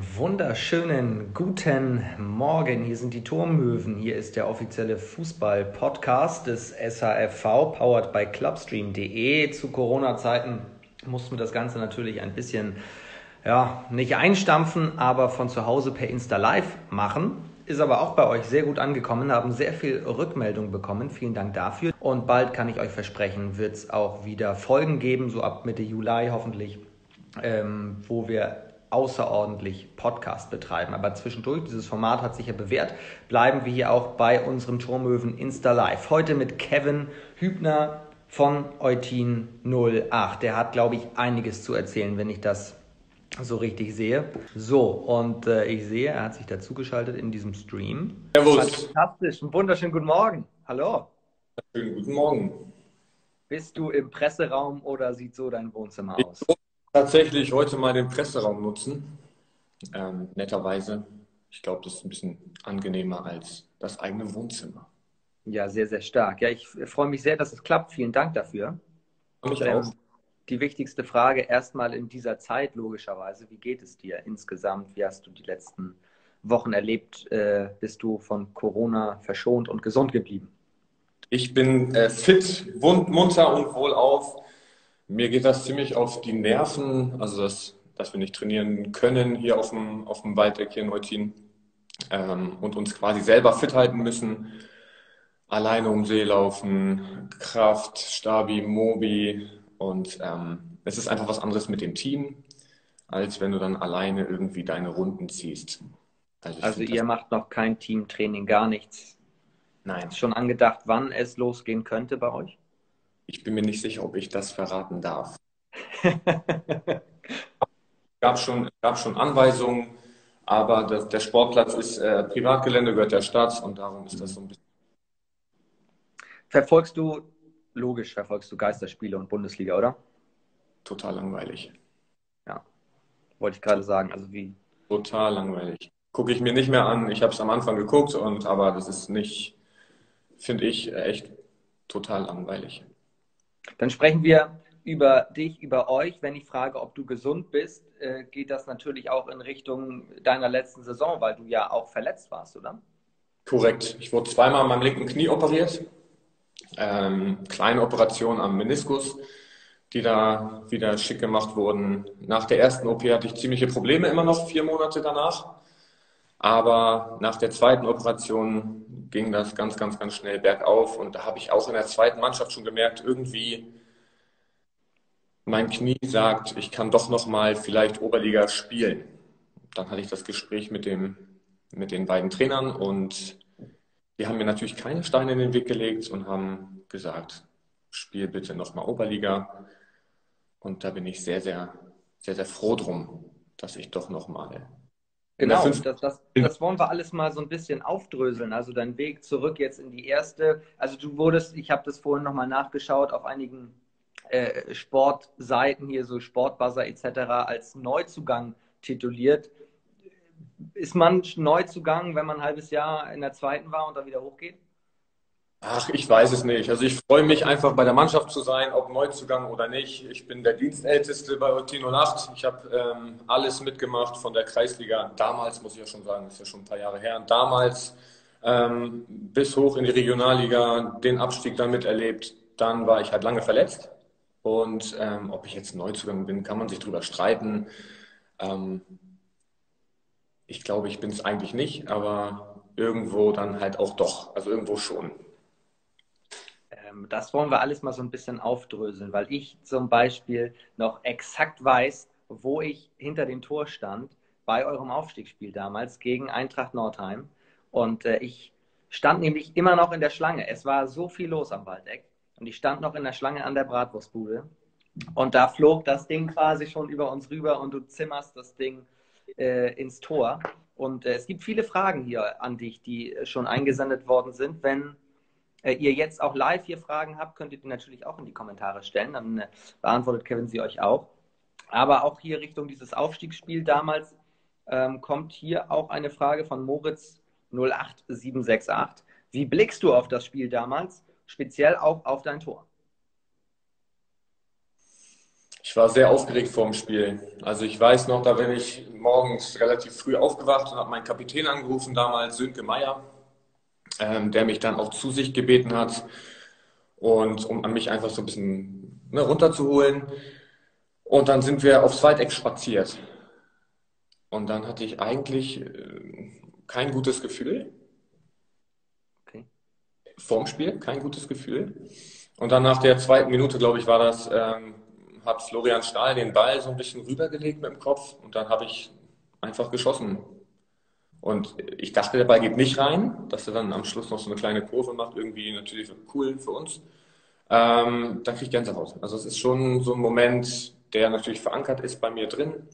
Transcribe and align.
Wunderschönen 0.00 1.34
guten 1.34 2.04
Morgen. 2.18 2.84
Hier 2.84 2.96
sind 2.96 3.14
die 3.14 3.24
Turmöwen. 3.24 3.96
Hier 3.96 4.16
ist 4.16 4.36
der 4.36 4.48
offizielle 4.48 4.96
Fußball-Podcast 4.96 6.46
des 6.46 6.72
SHFV, 6.72 7.72
powered 7.76 8.12
by 8.12 8.26
clubstream.de. 8.26 9.50
Zu 9.50 9.68
Corona-Zeiten 9.68 10.60
mussten 11.04 11.32
wir 11.32 11.38
das 11.38 11.52
Ganze 11.52 11.78
natürlich 11.78 12.20
ein 12.20 12.32
bisschen, 12.32 12.76
ja, 13.44 13.84
nicht 13.90 14.16
einstampfen, 14.16 14.98
aber 14.98 15.28
von 15.28 15.48
zu 15.48 15.66
Hause 15.66 15.90
per 15.90 16.08
Insta 16.08 16.36
Live 16.36 16.76
machen. 16.90 17.32
Ist 17.66 17.80
aber 17.80 18.00
auch 18.00 18.14
bei 18.14 18.26
euch 18.26 18.44
sehr 18.44 18.62
gut 18.62 18.78
angekommen, 18.78 19.30
haben 19.30 19.52
sehr 19.52 19.72
viel 19.72 20.02
Rückmeldung 20.04 20.70
bekommen. 20.70 21.10
Vielen 21.10 21.34
Dank 21.34 21.54
dafür. 21.54 21.92
Und 22.00 22.26
bald 22.26 22.54
kann 22.54 22.68
ich 22.68 22.80
euch 22.80 22.90
versprechen, 22.90 23.58
wird 23.58 23.74
es 23.74 23.90
auch 23.90 24.24
wieder 24.24 24.54
Folgen 24.54 24.98
geben, 24.98 25.28
so 25.28 25.42
ab 25.42 25.66
Mitte 25.66 25.82
Juli 25.82 26.28
hoffentlich, 26.30 26.78
ähm, 27.42 27.98
wo 28.08 28.28
wir 28.28 28.71
außerordentlich 28.92 29.96
Podcast 29.96 30.50
betreiben. 30.50 30.94
Aber 30.94 31.14
zwischendurch, 31.14 31.64
dieses 31.64 31.86
Format 31.86 32.22
hat 32.22 32.36
sich 32.36 32.46
ja 32.46 32.52
bewährt, 32.52 32.94
bleiben 33.28 33.64
wir 33.64 33.72
hier 33.72 33.90
auch 33.90 34.16
bei 34.16 34.44
unserem 34.44 34.78
Turmöwen 34.78 35.38
Insta 35.38 35.72
Live. 35.72 36.10
Heute 36.10 36.34
mit 36.34 36.58
Kevin 36.58 37.08
Hübner 37.36 38.02
von 38.28 38.66
Eutin 38.80 39.48
08. 39.64 40.42
Der 40.42 40.56
hat, 40.56 40.72
glaube 40.72 40.96
ich, 40.96 41.06
einiges 41.16 41.64
zu 41.64 41.74
erzählen, 41.74 42.16
wenn 42.16 42.30
ich 42.30 42.40
das 42.40 42.76
so 43.40 43.56
richtig 43.56 43.94
sehe. 43.94 44.30
So, 44.54 44.90
und 44.90 45.46
äh, 45.46 45.64
ich 45.64 45.86
sehe, 45.86 46.10
er 46.10 46.24
hat 46.24 46.34
sich 46.34 46.46
dazugeschaltet 46.46 47.16
in 47.16 47.32
diesem 47.32 47.54
Stream. 47.54 48.30
Servus. 48.36 48.86
Fantastisch. 48.86 49.42
Einen 49.42 49.52
wunderschönen 49.54 49.92
guten 49.92 50.06
Morgen. 50.06 50.44
Hallo. 50.66 51.08
Schönen 51.74 51.94
guten 51.94 52.12
Morgen. 52.12 52.72
Bist 53.48 53.76
du 53.76 53.90
im 53.90 54.10
Presseraum 54.10 54.82
oder 54.84 55.14
sieht 55.14 55.34
so 55.34 55.50
dein 55.50 55.72
Wohnzimmer 55.72 56.16
aus? 56.26 56.44
Tatsächlich 56.92 57.52
heute 57.52 57.76
mal 57.76 57.92
den 57.92 58.08
Presseraum 58.08 58.62
nutzen. 58.62 59.18
Ähm, 59.94 60.28
netterweise. 60.34 61.06
Ich 61.50 61.62
glaube, 61.62 61.82
das 61.84 61.94
ist 61.94 62.04
ein 62.04 62.08
bisschen 62.08 62.38
angenehmer 62.62 63.24
als 63.26 63.68
das 63.78 63.98
eigene 63.98 64.32
Wohnzimmer. 64.34 64.88
Ja, 65.44 65.68
sehr, 65.68 65.86
sehr 65.86 66.00
stark. 66.00 66.40
Ja, 66.40 66.48
ich 66.50 66.66
freue 66.66 67.08
mich 67.08 67.22
sehr, 67.22 67.36
dass 67.36 67.52
es 67.52 67.62
klappt. 67.62 67.92
Vielen 67.92 68.12
Dank 68.12 68.34
dafür. 68.34 68.78
Mich 69.44 69.60
Ähm, 69.60 69.78
auch. 69.78 69.92
Die 70.48 70.60
wichtigste 70.60 71.04
Frage 71.04 71.42
erstmal 71.42 71.94
in 71.94 72.08
dieser 72.08 72.38
Zeit, 72.38 72.74
logischerweise. 72.74 73.48
Wie 73.50 73.58
geht 73.58 73.82
es 73.82 73.96
dir 73.96 74.24
insgesamt? 74.26 74.94
Wie 74.96 75.04
hast 75.04 75.26
du 75.26 75.30
die 75.30 75.42
letzten 75.44 75.96
Wochen 76.42 76.72
erlebt? 76.72 77.30
Äh, 77.30 77.70
bist 77.80 78.02
du 78.02 78.18
von 78.18 78.52
Corona 78.54 79.18
verschont 79.22 79.68
und 79.68 79.82
gesund 79.82 80.12
geblieben? 80.12 80.48
Ich 81.30 81.54
bin 81.54 81.94
äh, 81.94 82.10
fit, 82.10 82.66
wund, 82.80 83.08
munter 83.08 83.54
und 83.54 83.74
wohlauf. 83.74 84.36
Mir 85.08 85.28
geht 85.30 85.44
das 85.44 85.64
ziemlich 85.64 85.96
auf 85.96 86.20
die 86.22 86.32
Nerven, 86.32 87.20
also 87.20 87.42
dass, 87.42 87.76
dass 87.96 88.12
wir 88.12 88.18
nicht 88.18 88.34
trainieren 88.34 88.92
können 88.92 89.36
hier 89.36 89.58
auf 89.58 89.70
dem, 89.70 90.06
auf 90.08 90.22
dem 90.22 90.36
Waldeck 90.36 90.72
hier 90.72 90.82
in 90.82 90.90
Eutin 90.92 91.34
ähm, 92.10 92.58
und 92.60 92.76
uns 92.76 92.94
quasi 92.94 93.20
selber 93.20 93.52
fit 93.54 93.74
halten 93.74 93.98
müssen. 93.98 94.52
Alleine 95.48 95.90
um 95.90 96.04
See 96.06 96.24
laufen, 96.24 97.28
Kraft, 97.38 97.98
Stabi, 97.98 98.62
Mobi 98.62 99.48
und 99.78 100.18
ähm, 100.22 100.78
es 100.84 100.98
ist 100.98 101.08
einfach 101.08 101.28
was 101.28 101.38
anderes 101.40 101.68
mit 101.68 101.80
dem 101.80 101.94
Team, 101.94 102.44
als 103.06 103.40
wenn 103.40 103.52
du 103.52 103.58
dann 103.58 103.76
alleine 103.76 104.24
irgendwie 104.26 104.64
deine 104.64 104.88
Runden 104.90 105.28
ziehst. 105.28 105.84
Also 106.40 106.62
find 106.62 106.88
ihr 106.90 107.02
das, 107.02 107.06
macht 107.06 107.30
noch 107.30 107.48
kein 107.50 107.78
Teamtraining, 107.78 108.46
gar 108.46 108.68
nichts. 108.68 109.18
nein, 109.84 110.08
Ist 110.08 110.18
schon 110.18 110.32
angedacht, 110.32 110.80
wann 110.86 111.12
es 111.12 111.36
losgehen 111.36 111.84
könnte 111.84 112.16
bei 112.18 112.32
euch? 112.32 112.58
Ich 113.26 113.42
bin 113.44 113.54
mir 113.54 113.62
nicht 113.62 113.80
sicher, 113.80 114.04
ob 114.04 114.16
ich 114.16 114.28
das 114.28 114.52
verraten 114.52 115.00
darf. 115.00 115.36
gab 118.20 118.38
schon, 118.38 118.68
gab 118.80 118.98
schon 118.98 119.16
Anweisungen, 119.16 119.96
aber 120.44 120.84
das, 120.84 121.08
der 121.08 121.20
Sportplatz 121.20 121.74
ist 121.74 121.98
äh, 121.98 122.24
Privatgelände, 122.24 122.92
gehört 122.94 123.12
der 123.12 123.22
Stadt 123.22 123.62
und 123.62 123.78
darum 123.78 124.06
ist 124.06 124.20
das 124.20 124.34
so 124.34 124.40
ein 124.40 124.48
bisschen. 124.48 124.62
Verfolgst 126.48 126.96
du, 126.96 127.22
logisch 127.74 128.12
verfolgst 128.12 128.52
du 128.52 128.56
Geisterspiele 128.56 129.16
und 129.16 129.28
Bundesliga, 129.28 129.76
oder? 129.76 129.96
Total 130.84 131.14
langweilig. 131.14 131.72
Ja, 132.46 132.64
wollte 133.38 133.56
ich 133.56 133.62
gerade 133.62 133.82
sagen. 133.82 134.12
Also 134.12 134.30
wie, 134.32 134.54
Total 134.92 135.32
langweilig. 135.32 135.90
Gucke 136.12 136.32
ich 136.32 136.42
mir 136.42 136.52
nicht 136.52 136.68
mehr 136.68 136.84
an. 136.84 137.10
Ich 137.10 137.22
habe 137.22 137.32
es 137.32 137.40
am 137.40 137.48
Anfang 137.48 137.76
geguckt, 137.76 138.14
und, 138.14 138.44
aber 138.44 138.72
das 138.72 138.88
ist 138.88 139.08
nicht, 139.08 139.56
finde 140.36 140.66
ich, 140.66 140.92
echt 140.92 141.30
total 141.88 142.24
langweilig. 142.24 142.84
Dann 143.78 143.90
sprechen 143.90 144.22
wir 144.22 144.62
über 144.84 145.28
dich, 145.36 145.60
über 145.62 145.88
euch. 145.88 146.18
Wenn 146.20 146.34
ich 146.34 146.44
frage, 146.44 146.80
ob 146.80 146.94
du 146.94 147.04
gesund 147.04 147.50
bist, 147.50 147.84
äh, 148.00 148.24
geht 148.24 148.50
das 148.50 148.66
natürlich 148.66 149.10
auch 149.10 149.28
in 149.28 149.40
Richtung 149.40 150.06
deiner 150.22 150.48
letzten 150.48 150.82
Saison, 150.82 151.20
weil 151.20 151.36
du 151.36 151.44
ja 151.44 151.70
auch 151.70 151.88
verletzt 151.88 152.30
warst, 152.30 152.56
oder? 152.56 152.80
Korrekt. 153.46 153.96
Ich 154.00 154.12
wurde 154.12 154.30
zweimal 154.30 154.62
an 154.62 154.68
meinem 154.68 154.82
linken 154.82 155.06
Knie 155.06 155.28
operiert. 155.28 155.84
Ähm, 156.76 157.38
kleine 157.48 157.82
Operation 157.82 158.40
am 158.40 158.56
Meniskus, 158.56 159.18
die 159.92 160.00
da 160.00 160.62
wieder 160.68 160.96
schick 160.96 161.20
gemacht 161.20 161.54
wurden. 161.56 162.04
Nach 162.20 162.44
der 162.44 162.60
ersten 162.60 162.86
OP 162.86 163.02
hatte 163.04 163.26
ich 163.26 163.34
ziemliche 163.34 163.66
Probleme 163.66 164.08
immer 164.08 164.24
noch, 164.24 164.48
vier 164.48 164.64
Monate 164.64 165.02
danach. 165.02 165.56
Aber 166.38 167.18
nach 167.20 167.36
der 167.36 167.50
zweiten 167.50 167.86
Operation 167.86 168.84
ging 169.12 169.30
das 169.30 169.54
ganz, 169.54 169.76
ganz, 169.76 169.98
ganz 169.98 170.16
schnell 170.16 170.40
bergauf. 170.40 170.96
Und 170.96 171.14
da 171.14 171.24
habe 171.24 171.38
ich 171.38 171.52
auch 171.52 171.68
in 171.68 171.74
der 171.74 171.86
zweiten 171.86 172.20
Mannschaft 172.20 172.50
schon 172.50 172.64
gemerkt, 172.64 173.04
irgendwie 173.04 173.72
mein 175.44 175.70
Knie 175.70 175.98
sagt, 176.04 176.56
ich 176.56 176.70
kann 176.70 176.90
doch 176.90 177.08
noch 177.08 177.26
mal 177.26 177.54
vielleicht 177.54 178.00
Oberliga 178.00 178.48
spielen. 178.48 179.04
Dann 179.74 179.90
hatte 179.90 180.00
ich 180.00 180.08
das 180.08 180.24
Gespräch 180.24 180.70
mit 180.70 180.86
dem, 180.86 181.16
mit 181.72 181.90
den 181.90 182.06
beiden 182.06 182.30
Trainern 182.30 182.70
und 182.70 183.38
die 184.18 184.26
haben 184.26 184.38
mir 184.38 184.44
natürlich 184.44 184.76
keine 184.76 185.04
Steine 185.04 185.32
in 185.32 185.38
den 185.38 185.52
Weg 185.52 185.66
gelegt 185.66 186.08
und 186.08 186.26
haben 186.26 186.84
gesagt, 186.88 187.44
spiel 187.90 188.28
bitte 188.28 188.54
noch 188.54 188.74
mal 188.74 188.84
Oberliga. 188.84 189.66
Und 190.60 190.84
da 190.84 190.90
bin 190.90 191.06
ich 191.06 191.24
sehr, 191.24 191.40
sehr, 191.40 191.74
sehr, 192.18 192.34
sehr 192.34 192.46
froh 192.46 192.76
drum, 192.76 193.24
dass 193.56 193.76
ich 193.76 193.90
doch 193.90 194.10
noch 194.10 194.28
mal 194.28 194.68
Genau, 195.42 195.66
das, 195.66 195.82
das, 195.82 196.22
das 196.34 196.60
wollen 196.60 196.78
wir 196.78 196.88
alles 196.88 197.12
mal 197.12 197.32
so 197.32 197.40
ein 197.40 197.48
bisschen 197.48 197.82
aufdröseln. 197.82 198.52
Also 198.52 198.72
dein 198.72 198.96
Weg 198.96 199.24
zurück 199.24 199.58
jetzt 199.58 199.80
in 199.80 199.90
die 199.90 200.06
erste. 200.06 200.62
Also 200.78 200.96
du 200.96 201.16
wurdest, 201.16 201.56
ich 201.56 201.68
habe 201.72 201.82
das 201.84 201.98
vorhin 201.98 202.22
nochmal 202.22 202.46
nachgeschaut, 202.46 203.12
auf 203.12 203.24
einigen 203.24 203.74
äh, 204.28 204.72
Sportseiten 204.72 205.88
hier, 205.88 206.04
so 206.04 206.20
Sportbuzzer 206.20 206.86
etc., 206.86 207.18
als 207.28 207.74
Neuzugang 207.74 208.54
tituliert. 208.82 209.50
Ist 210.74 210.94
man 210.94 211.24
Neuzugang, 211.34 212.14
wenn 212.14 212.26
man 212.26 212.36
ein 212.36 212.44
halbes 212.44 212.70
Jahr 212.70 213.12
in 213.12 213.20
der 213.20 213.32
zweiten 213.32 213.72
war 213.72 213.88
und 213.88 213.96
dann 213.96 214.06
wieder 214.06 214.22
hochgeht? 214.22 214.60
Ach, 215.64 215.88
ich 215.90 216.08
weiß 216.08 216.32
es 216.32 216.42
nicht. 216.42 216.68
Also 216.70 216.82
ich 216.82 216.98
freue 217.08 217.22
mich 217.22 217.46
einfach 217.46 217.74
bei 217.74 217.84
der 217.84 217.92
Mannschaft 217.92 218.32
zu 218.32 218.42
sein, 218.42 218.72
ob 218.72 218.90
Neuzugang 218.90 219.48
oder 219.48 219.68
nicht. 219.68 220.04
Ich 220.10 220.26
bin 220.26 220.42
der 220.42 220.54
Dienstälteste 220.54 221.36
bei 221.36 221.54
Utino 221.54 221.88
08. 221.88 222.32
Ich 222.34 222.44
habe 222.44 222.68
ähm, 222.76 223.20
alles 223.28 223.60
mitgemacht 223.60 224.16
von 224.16 224.32
der 224.32 224.42
Kreisliga. 224.42 225.12
Damals, 225.14 225.62
muss 225.62 225.74
ich 225.74 225.78
ja 225.78 225.86
schon 225.86 226.02
sagen, 226.02 226.26
ist 226.26 226.40
ja 226.40 226.44
schon 226.44 226.62
ein 226.62 226.64
paar 226.64 226.78
Jahre 226.78 226.98
her. 226.98 227.16
Und 227.16 227.30
damals 227.30 227.94
ähm, 228.42 229.04
bis 229.08 229.56
hoch 229.56 229.76
in 229.76 229.84
die 229.84 229.92
Regionalliga, 229.92 230.98
den 231.04 231.18
Abstieg 231.20 231.56
dann 231.56 231.70
miterlebt. 231.70 232.34
Dann 232.56 232.88
war 232.88 233.00
ich 233.00 233.12
halt 233.12 233.22
lange 233.22 233.40
verletzt. 233.42 233.88
Und 234.42 234.96
ähm, 234.98 235.30
ob 235.32 235.46
ich 235.46 235.54
jetzt 235.54 235.76
Neuzugang 235.76 236.26
bin, 236.26 236.42
kann 236.42 236.58
man 236.58 236.68
sich 236.68 236.80
drüber 236.80 237.02
streiten. 237.02 237.68
Ähm, 238.40 238.80
ich 240.48 240.64
glaube, 240.64 240.88
ich 240.88 240.98
bin 240.98 241.10
es 241.10 241.24
eigentlich 241.24 241.54
nicht, 241.54 241.88
aber 241.88 242.64
irgendwo 242.74 243.30
dann 243.30 243.60
halt 243.60 243.78
auch 243.78 243.94
doch. 243.94 244.34
Also 244.34 244.50
irgendwo 244.50 244.76
schon. 244.76 245.12
Ähm, 246.92 247.06
Das 247.08 247.32
wollen 247.34 247.50
wir 247.50 247.60
alles 247.60 247.82
mal 247.82 247.92
so 247.92 248.02
ein 248.02 248.10
bisschen 248.10 248.40
aufdröseln, 248.40 249.12
weil 249.12 249.26
ich 249.30 249.58
zum 249.62 249.88
Beispiel 249.88 250.54
noch 250.76 251.00
exakt 251.04 251.62
weiß, 251.64 252.08
wo 252.28 252.60
ich 252.60 252.90
hinter 252.96 253.26
dem 253.26 253.42
Tor 253.42 253.66
stand 253.66 254.16
bei 254.44 254.66
eurem 254.66 254.90
Aufstiegsspiel 254.90 255.52
damals 255.52 255.98
gegen 255.98 256.30
Eintracht 256.30 256.74
Nordheim. 256.74 257.28
Und 257.70 258.04
äh, 258.04 258.18
ich 258.18 258.52
stand 258.88 259.20
nämlich 259.20 259.56
immer 259.56 259.76
noch 259.76 259.92
in 259.92 260.00
der 260.00 260.10
Schlange. 260.10 260.48
Es 260.48 260.64
war 260.64 260.88
so 260.88 261.08
viel 261.08 261.28
los 261.28 261.52
am 261.52 261.66
Waldeck. 261.66 262.04
Und 262.38 262.46
ich 262.46 262.56
stand 262.56 262.80
noch 262.80 262.94
in 262.94 263.04
der 263.04 263.12
Schlange 263.12 263.44
an 263.44 263.54
der 263.54 263.64
Bratwurstbude. 263.64 264.44
Und 265.14 265.34
da 265.34 265.48
flog 265.48 265.84
das 265.84 266.06
Ding 266.06 266.28
quasi 266.28 266.66
schon 266.66 266.88
über 266.88 267.10
uns 267.10 267.30
rüber 267.30 267.60
und 267.60 267.72
du 267.72 267.80
zimmerst 267.80 268.36
das 268.36 268.54
Ding 268.56 268.84
äh, 269.38 269.72
ins 269.74 270.00
Tor. 270.00 270.40
Und 270.74 271.06
äh, 271.06 271.14
es 271.14 271.26
gibt 271.26 271.44
viele 271.44 271.62
Fragen 271.64 272.02
hier 272.02 272.42
an 272.42 272.58
dich, 272.58 272.82
die 272.82 273.14
äh, 273.14 273.24
schon 273.24 273.46
eingesendet 273.46 274.06
worden 274.06 274.32
sind. 274.32 274.62
Wenn 274.62 274.96
äh, 275.62 275.72
ihr 275.72 275.92
jetzt 275.92 276.20
auch 276.20 276.34
live 276.34 276.64
hier 276.64 276.78
Fragen 276.78 277.18
habt, 277.18 277.36
könnt 277.36 277.52
ihr 277.52 277.58
die 277.58 277.68
natürlich 277.68 278.06
auch 278.06 278.18
in 278.18 278.24
die 278.24 278.32
Kommentare 278.32 278.82
stellen. 278.82 279.12
Dann 279.14 279.38
äh, 279.38 279.48
beantwortet 279.80 280.24
Kevin 280.24 280.48
sie 280.48 280.60
euch 280.60 280.80
auch. 280.80 281.08
Aber 281.68 282.04
auch 282.04 282.20
hier 282.20 282.40
Richtung 282.40 282.68
dieses 282.68 282.92
Aufstiegsspiel 282.92 283.64
damals 283.64 284.14
ähm, 284.66 285.00
kommt 285.00 285.32
hier 285.32 285.70
auch 285.70 285.90
eine 285.90 286.10
Frage 286.10 286.44
von 286.44 286.64
Moritz 286.64 287.20
08768. 287.52 289.04
Wie 289.30 289.46
blickst 289.46 289.82
du 289.82 289.94
auf 289.94 290.08
das 290.08 290.24
Spiel 290.24 290.48
damals, 290.48 291.04
speziell 291.26 291.76
auch 291.76 292.04
auf 292.04 292.22
dein 292.22 292.40
Tor? 292.40 292.66
Ich 295.64 295.76
war 295.76 295.88
sehr 295.88 296.10
aufgeregt 296.10 296.48
vor 296.48 296.64
dem 296.64 296.74
Spiel. 296.74 297.20
Also 297.40 297.64
ich 297.64 297.78
weiß 297.78 298.08
noch, 298.08 298.22
da 298.22 298.32
bin 298.32 298.50
ich 298.50 298.86
morgens 298.94 299.58
relativ 299.60 299.96
früh 299.96 300.16
aufgewacht 300.16 300.72
und 300.72 300.78
habe 300.78 300.90
meinen 300.90 301.04
Kapitän 301.04 301.46
angerufen, 301.46 301.94
damals 301.94 302.36
Sönke 302.36 302.62
Meier, 302.62 303.02
ähm, 304.02 304.32
der 304.32 304.44
mich 304.44 304.58
dann 304.58 304.76
auch 304.76 304.90
zu 304.90 305.10
sich 305.10 305.32
gebeten 305.32 305.74
hat 305.74 306.04
und 306.96 307.44
um 307.44 307.64
an 307.64 307.72
mich 307.72 307.90
einfach 307.90 308.10
so 308.10 308.22
ein 308.22 308.26
bisschen 308.26 309.00
ne, 309.10 309.22
runterzuholen. 309.22 310.04
Und 311.04 311.28
dann 311.28 311.42
sind 311.42 311.62
wir 311.62 311.84
aufs 311.84 312.02
Weiteck 312.02 312.32
spaziert. 312.32 312.98
Und 314.30 314.48
dann 314.48 314.66
hatte 314.66 314.84
ich 314.84 315.00
eigentlich 315.00 315.60
äh, 315.60 316.40
kein 316.66 316.90
gutes 316.92 317.20
Gefühl. 317.20 317.72
Okay. 319.26 319.46
Vorm 320.18 320.46
Spiel 320.46 320.78
kein 320.78 321.00
gutes 321.00 321.28
Gefühl. 321.28 321.88
Und 322.38 322.50
dann 322.50 322.62
nach 322.62 322.78
der 322.78 322.98
zweiten 322.98 323.30
Minute, 323.30 323.58
glaube 323.58 323.78
ich, 323.78 323.86
war 323.86 323.98
das, 323.98 324.28
ähm, 324.32 324.74
hat 325.24 325.42
Florian 325.42 325.82
Stahl 325.82 326.14
den 326.14 326.32
Ball 326.32 326.60
so 326.60 326.70
ein 326.70 326.76
bisschen 326.76 327.02
rübergelegt 327.02 327.60
mit 327.60 327.70
dem 327.70 327.78
Kopf 327.78 328.14
und 328.22 328.34
dann 328.34 328.48
habe 328.48 328.64
ich 328.64 328.90
einfach 329.40 329.70
geschossen. 329.70 330.18
Und 331.22 331.54
ich 331.78 331.92
dachte, 331.92 332.18
der 332.18 332.24
Ball 332.24 332.40
geht 332.40 332.56
nicht 332.56 332.78
rein, 332.78 333.28
dass 333.28 333.46
er 333.46 333.54
dann 333.54 333.72
am 333.72 333.84
Schluss 333.84 334.10
noch 334.10 334.18
so 334.18 334.26
eine 334.28 334.38
kleine 334.38 334.60
Kurve 334.60 334.92
macht, 334.92 335.16
irgendwie 335.16 335.52
natürlich 335.52 335.90
cool 336.12 336.36
für 336.36 336.50
uns. 336.50 336.82
Ähm, 337.48 338.22
da 338.24 338.32
kriege 338.32 338.46
ich 338.46 338.50
Gänsehaut. 338.50 338.94
Also 339.00 339.16
es 339.16 339.24
ist 339.24 339.38
schon 339.38 339.82
so 339.84 339.94
ein 339.94 340.00
Moment, 340.00 340.74
der 340.92 341.10
natürlich 341.10 341.40
verankert 341.40 341.80
ist 341.80 342.00
bei 342.00 342.10
mir 342.10 342.26
drin. 342.26 342.68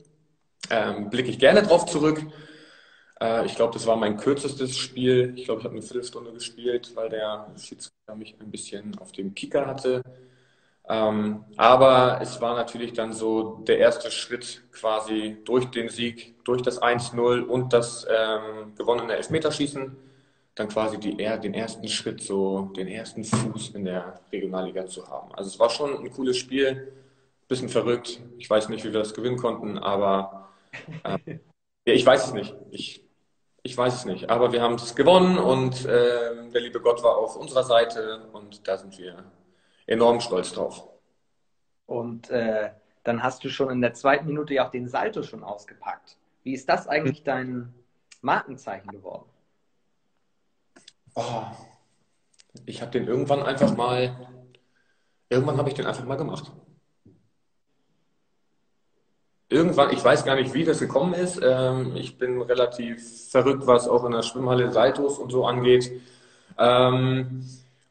Ähm, 0.71 1.11
blicke 1.11 1.29
ich 1.31 1.39
gerne 1.39 1.63
drauf 1.63 1.85
zurück. 1.87 2.23
Äh, 3.21 3.45
ich 3.45 3.55
glaube, 3.55 3.75
das 3.75 3.87
war 3.87 3.97
mein 3.97 4.17
kürzestes 4.17 4.79
Spiel. 4.79 5.35
Ich 5.37 5.45
glaube, 5.45 5.61
ich 5.61 5.65
habe 5.67 5.75
eine 5.77 5.83
Viertelstunde 5.83 6.33
gespielt, 6.33 6.93
weil 6.95 7.11
der 7.11 7.53
Schiedsrichter 7.59 8.15
mich 8.17 8.35
ein 8.41 8.51
bisschen 8.51 8.97
auf 8.99 9.13
dem 9.13 9.35
Kicker 9.35 9.67
hatte. 9.67 10.03
Ähm, 10.91 11.45
aber 11.57 12.19
es 12.23 12.41
war 12.41 12.57
natürlich 12.57 12.95
dann 12.95 13.13
so 13.13 13.63
der 13.67 13.79
erste 13.79 14.11
Schritt 14.11 14.63
quasi 14.73 15.37
durch 15.45 15.67
den 15.67 15.91
Sieg, 15.91 16.43
durch 16.45 16.63
das 16.63 16.81
1-0 16.81 17.43
und 17.43 17.73
das 17.73 18.07
ähm, 18.11 18.75
gewonnene 18.75 19.15
Elfmeterschießen, 19.17 19.97
dann 20.55 20.69
quasi 20.69 20.99
die, 20.99 21.15
den 21.17 21.55
ersten 21.55 21.87
Schritt, 21.89 22.23
so 22.23 22.73
den 22.77 22.89
ersten 22.89 23.23
Fuß 23.23 23.71
in 23.71 23.85
der 23.85 24.21
Regionalliga 24.33 24.87
zu 24.87 25.07
haben. 25.07 25.33
Also 25.35 25.51
es 25.51 25.59
war 25.61 25.69
schon 25.69 25.95
ein 25.99 26.11
cooles 26.11 26.39
Spiel, 26.39 26.91
bisschen 27.49 27.69
verrückt. 27.69 28.21
Ich 28.39 28.49
weiß 28.49 28.69
nicht, 28.69 28.85
wie 28.85 28.93
wir 28.93 29.01
das 29.01 29.15
gewinnen 29.15 29.37
konnten, 29.37 29.79
aber 29.79 30.49
äh, 31.05 31.19
ja, 31.27 31.39
ich 31.95 32.05
weiß 32.05 32.27
es 32.29 32.33
nicht. 32.33 32.55
Ich, 32.71 33.05
ich 33.63 33.77
weiß 33.77 33.95
es 33.95 34.05
nicht. 34.05 34.31
Aber 34.31 34.53
wir 34.53 34.63
haben 34.63 34.75
es 34.75 34.95
gewonnen 34.95 35.39
und 35.39 35.85
äh, 35.85 36.51
der 36.53 36.61
liebe 36.61 36.81
Gott 36.81 37.03
war 37.03 37.17
auf 37.17 37.37
unserer 37.37 37.65
Seite 37.65 38.29
und 38.33 38.67
da 38.67 38.77
sind 38.77 38.99
wir 38.99 39.25
enorm 39.89 40.21
stolz 40.21 40.53
drauf. 40.53 40.87
Und 41.87 42.31
äh, 42.31 42.71
dann 43.03 43.23
hast 43.23 43.43
du 43.43 43.49
schon 43.49 43.71
in 43.71 43.81
der 43.81 43.95
zweiten 43.95 44.27
Minute 44.27 44.55
ja 44.55 44.67
auch 44.67 44.71
den 44.71 44.87
Salto 44.87 45.23
schon 45.23 45.43
ausgepackt. 45.43 46.17
Wie 46.45 46.53
ist 46.53 46.69
das 46.69 46.87
eigentlich 46.87 47.25
dein 47.25 47.75
Markenzeichen 48.21 48.91
geworden? 48.91 49.29
Oh, 51.15 51.43
ich 52.67 52.81
habe 52.83 52.91
den 52.91 53.09
irgendwann 53.09 53.43
einfach 53.43 53.75
mal, 53.77 54.15
irgendwann 55.31 55.57
habe 55.57 55.71
ich 55.71 55.75
den 55.75 55.87
einfach 55.87 56.05
mal 56.05 56.17
gemacht. 56.17 56.53
Irgendwann, 59.49 59.91
ich 59.91 60.05
weiß 60.05 60.27
gar 60.27 60.35
nicht, 60.35 60.53
wie 60.53 60.65
das 60.65 60.81
gekommen 60.81 61.15
ist. 61.15 61.41
Ähm, 61.43 61.97
ich 61.97 62.19
bin 62.19 62.43
relativ 62.43 63.31
verrückt, 63.31 63.67
was 63.67 63.89
auch 63.89 64.05
in 64.05 64.13
der 64.13 64.23
Schwimmhalle 64.23 64.71
Saltos 64.71 65.19
und 65.19 65.31
so 65.31 65.47
angeht. 65.47 65.91
Ähm, 66.59 67.47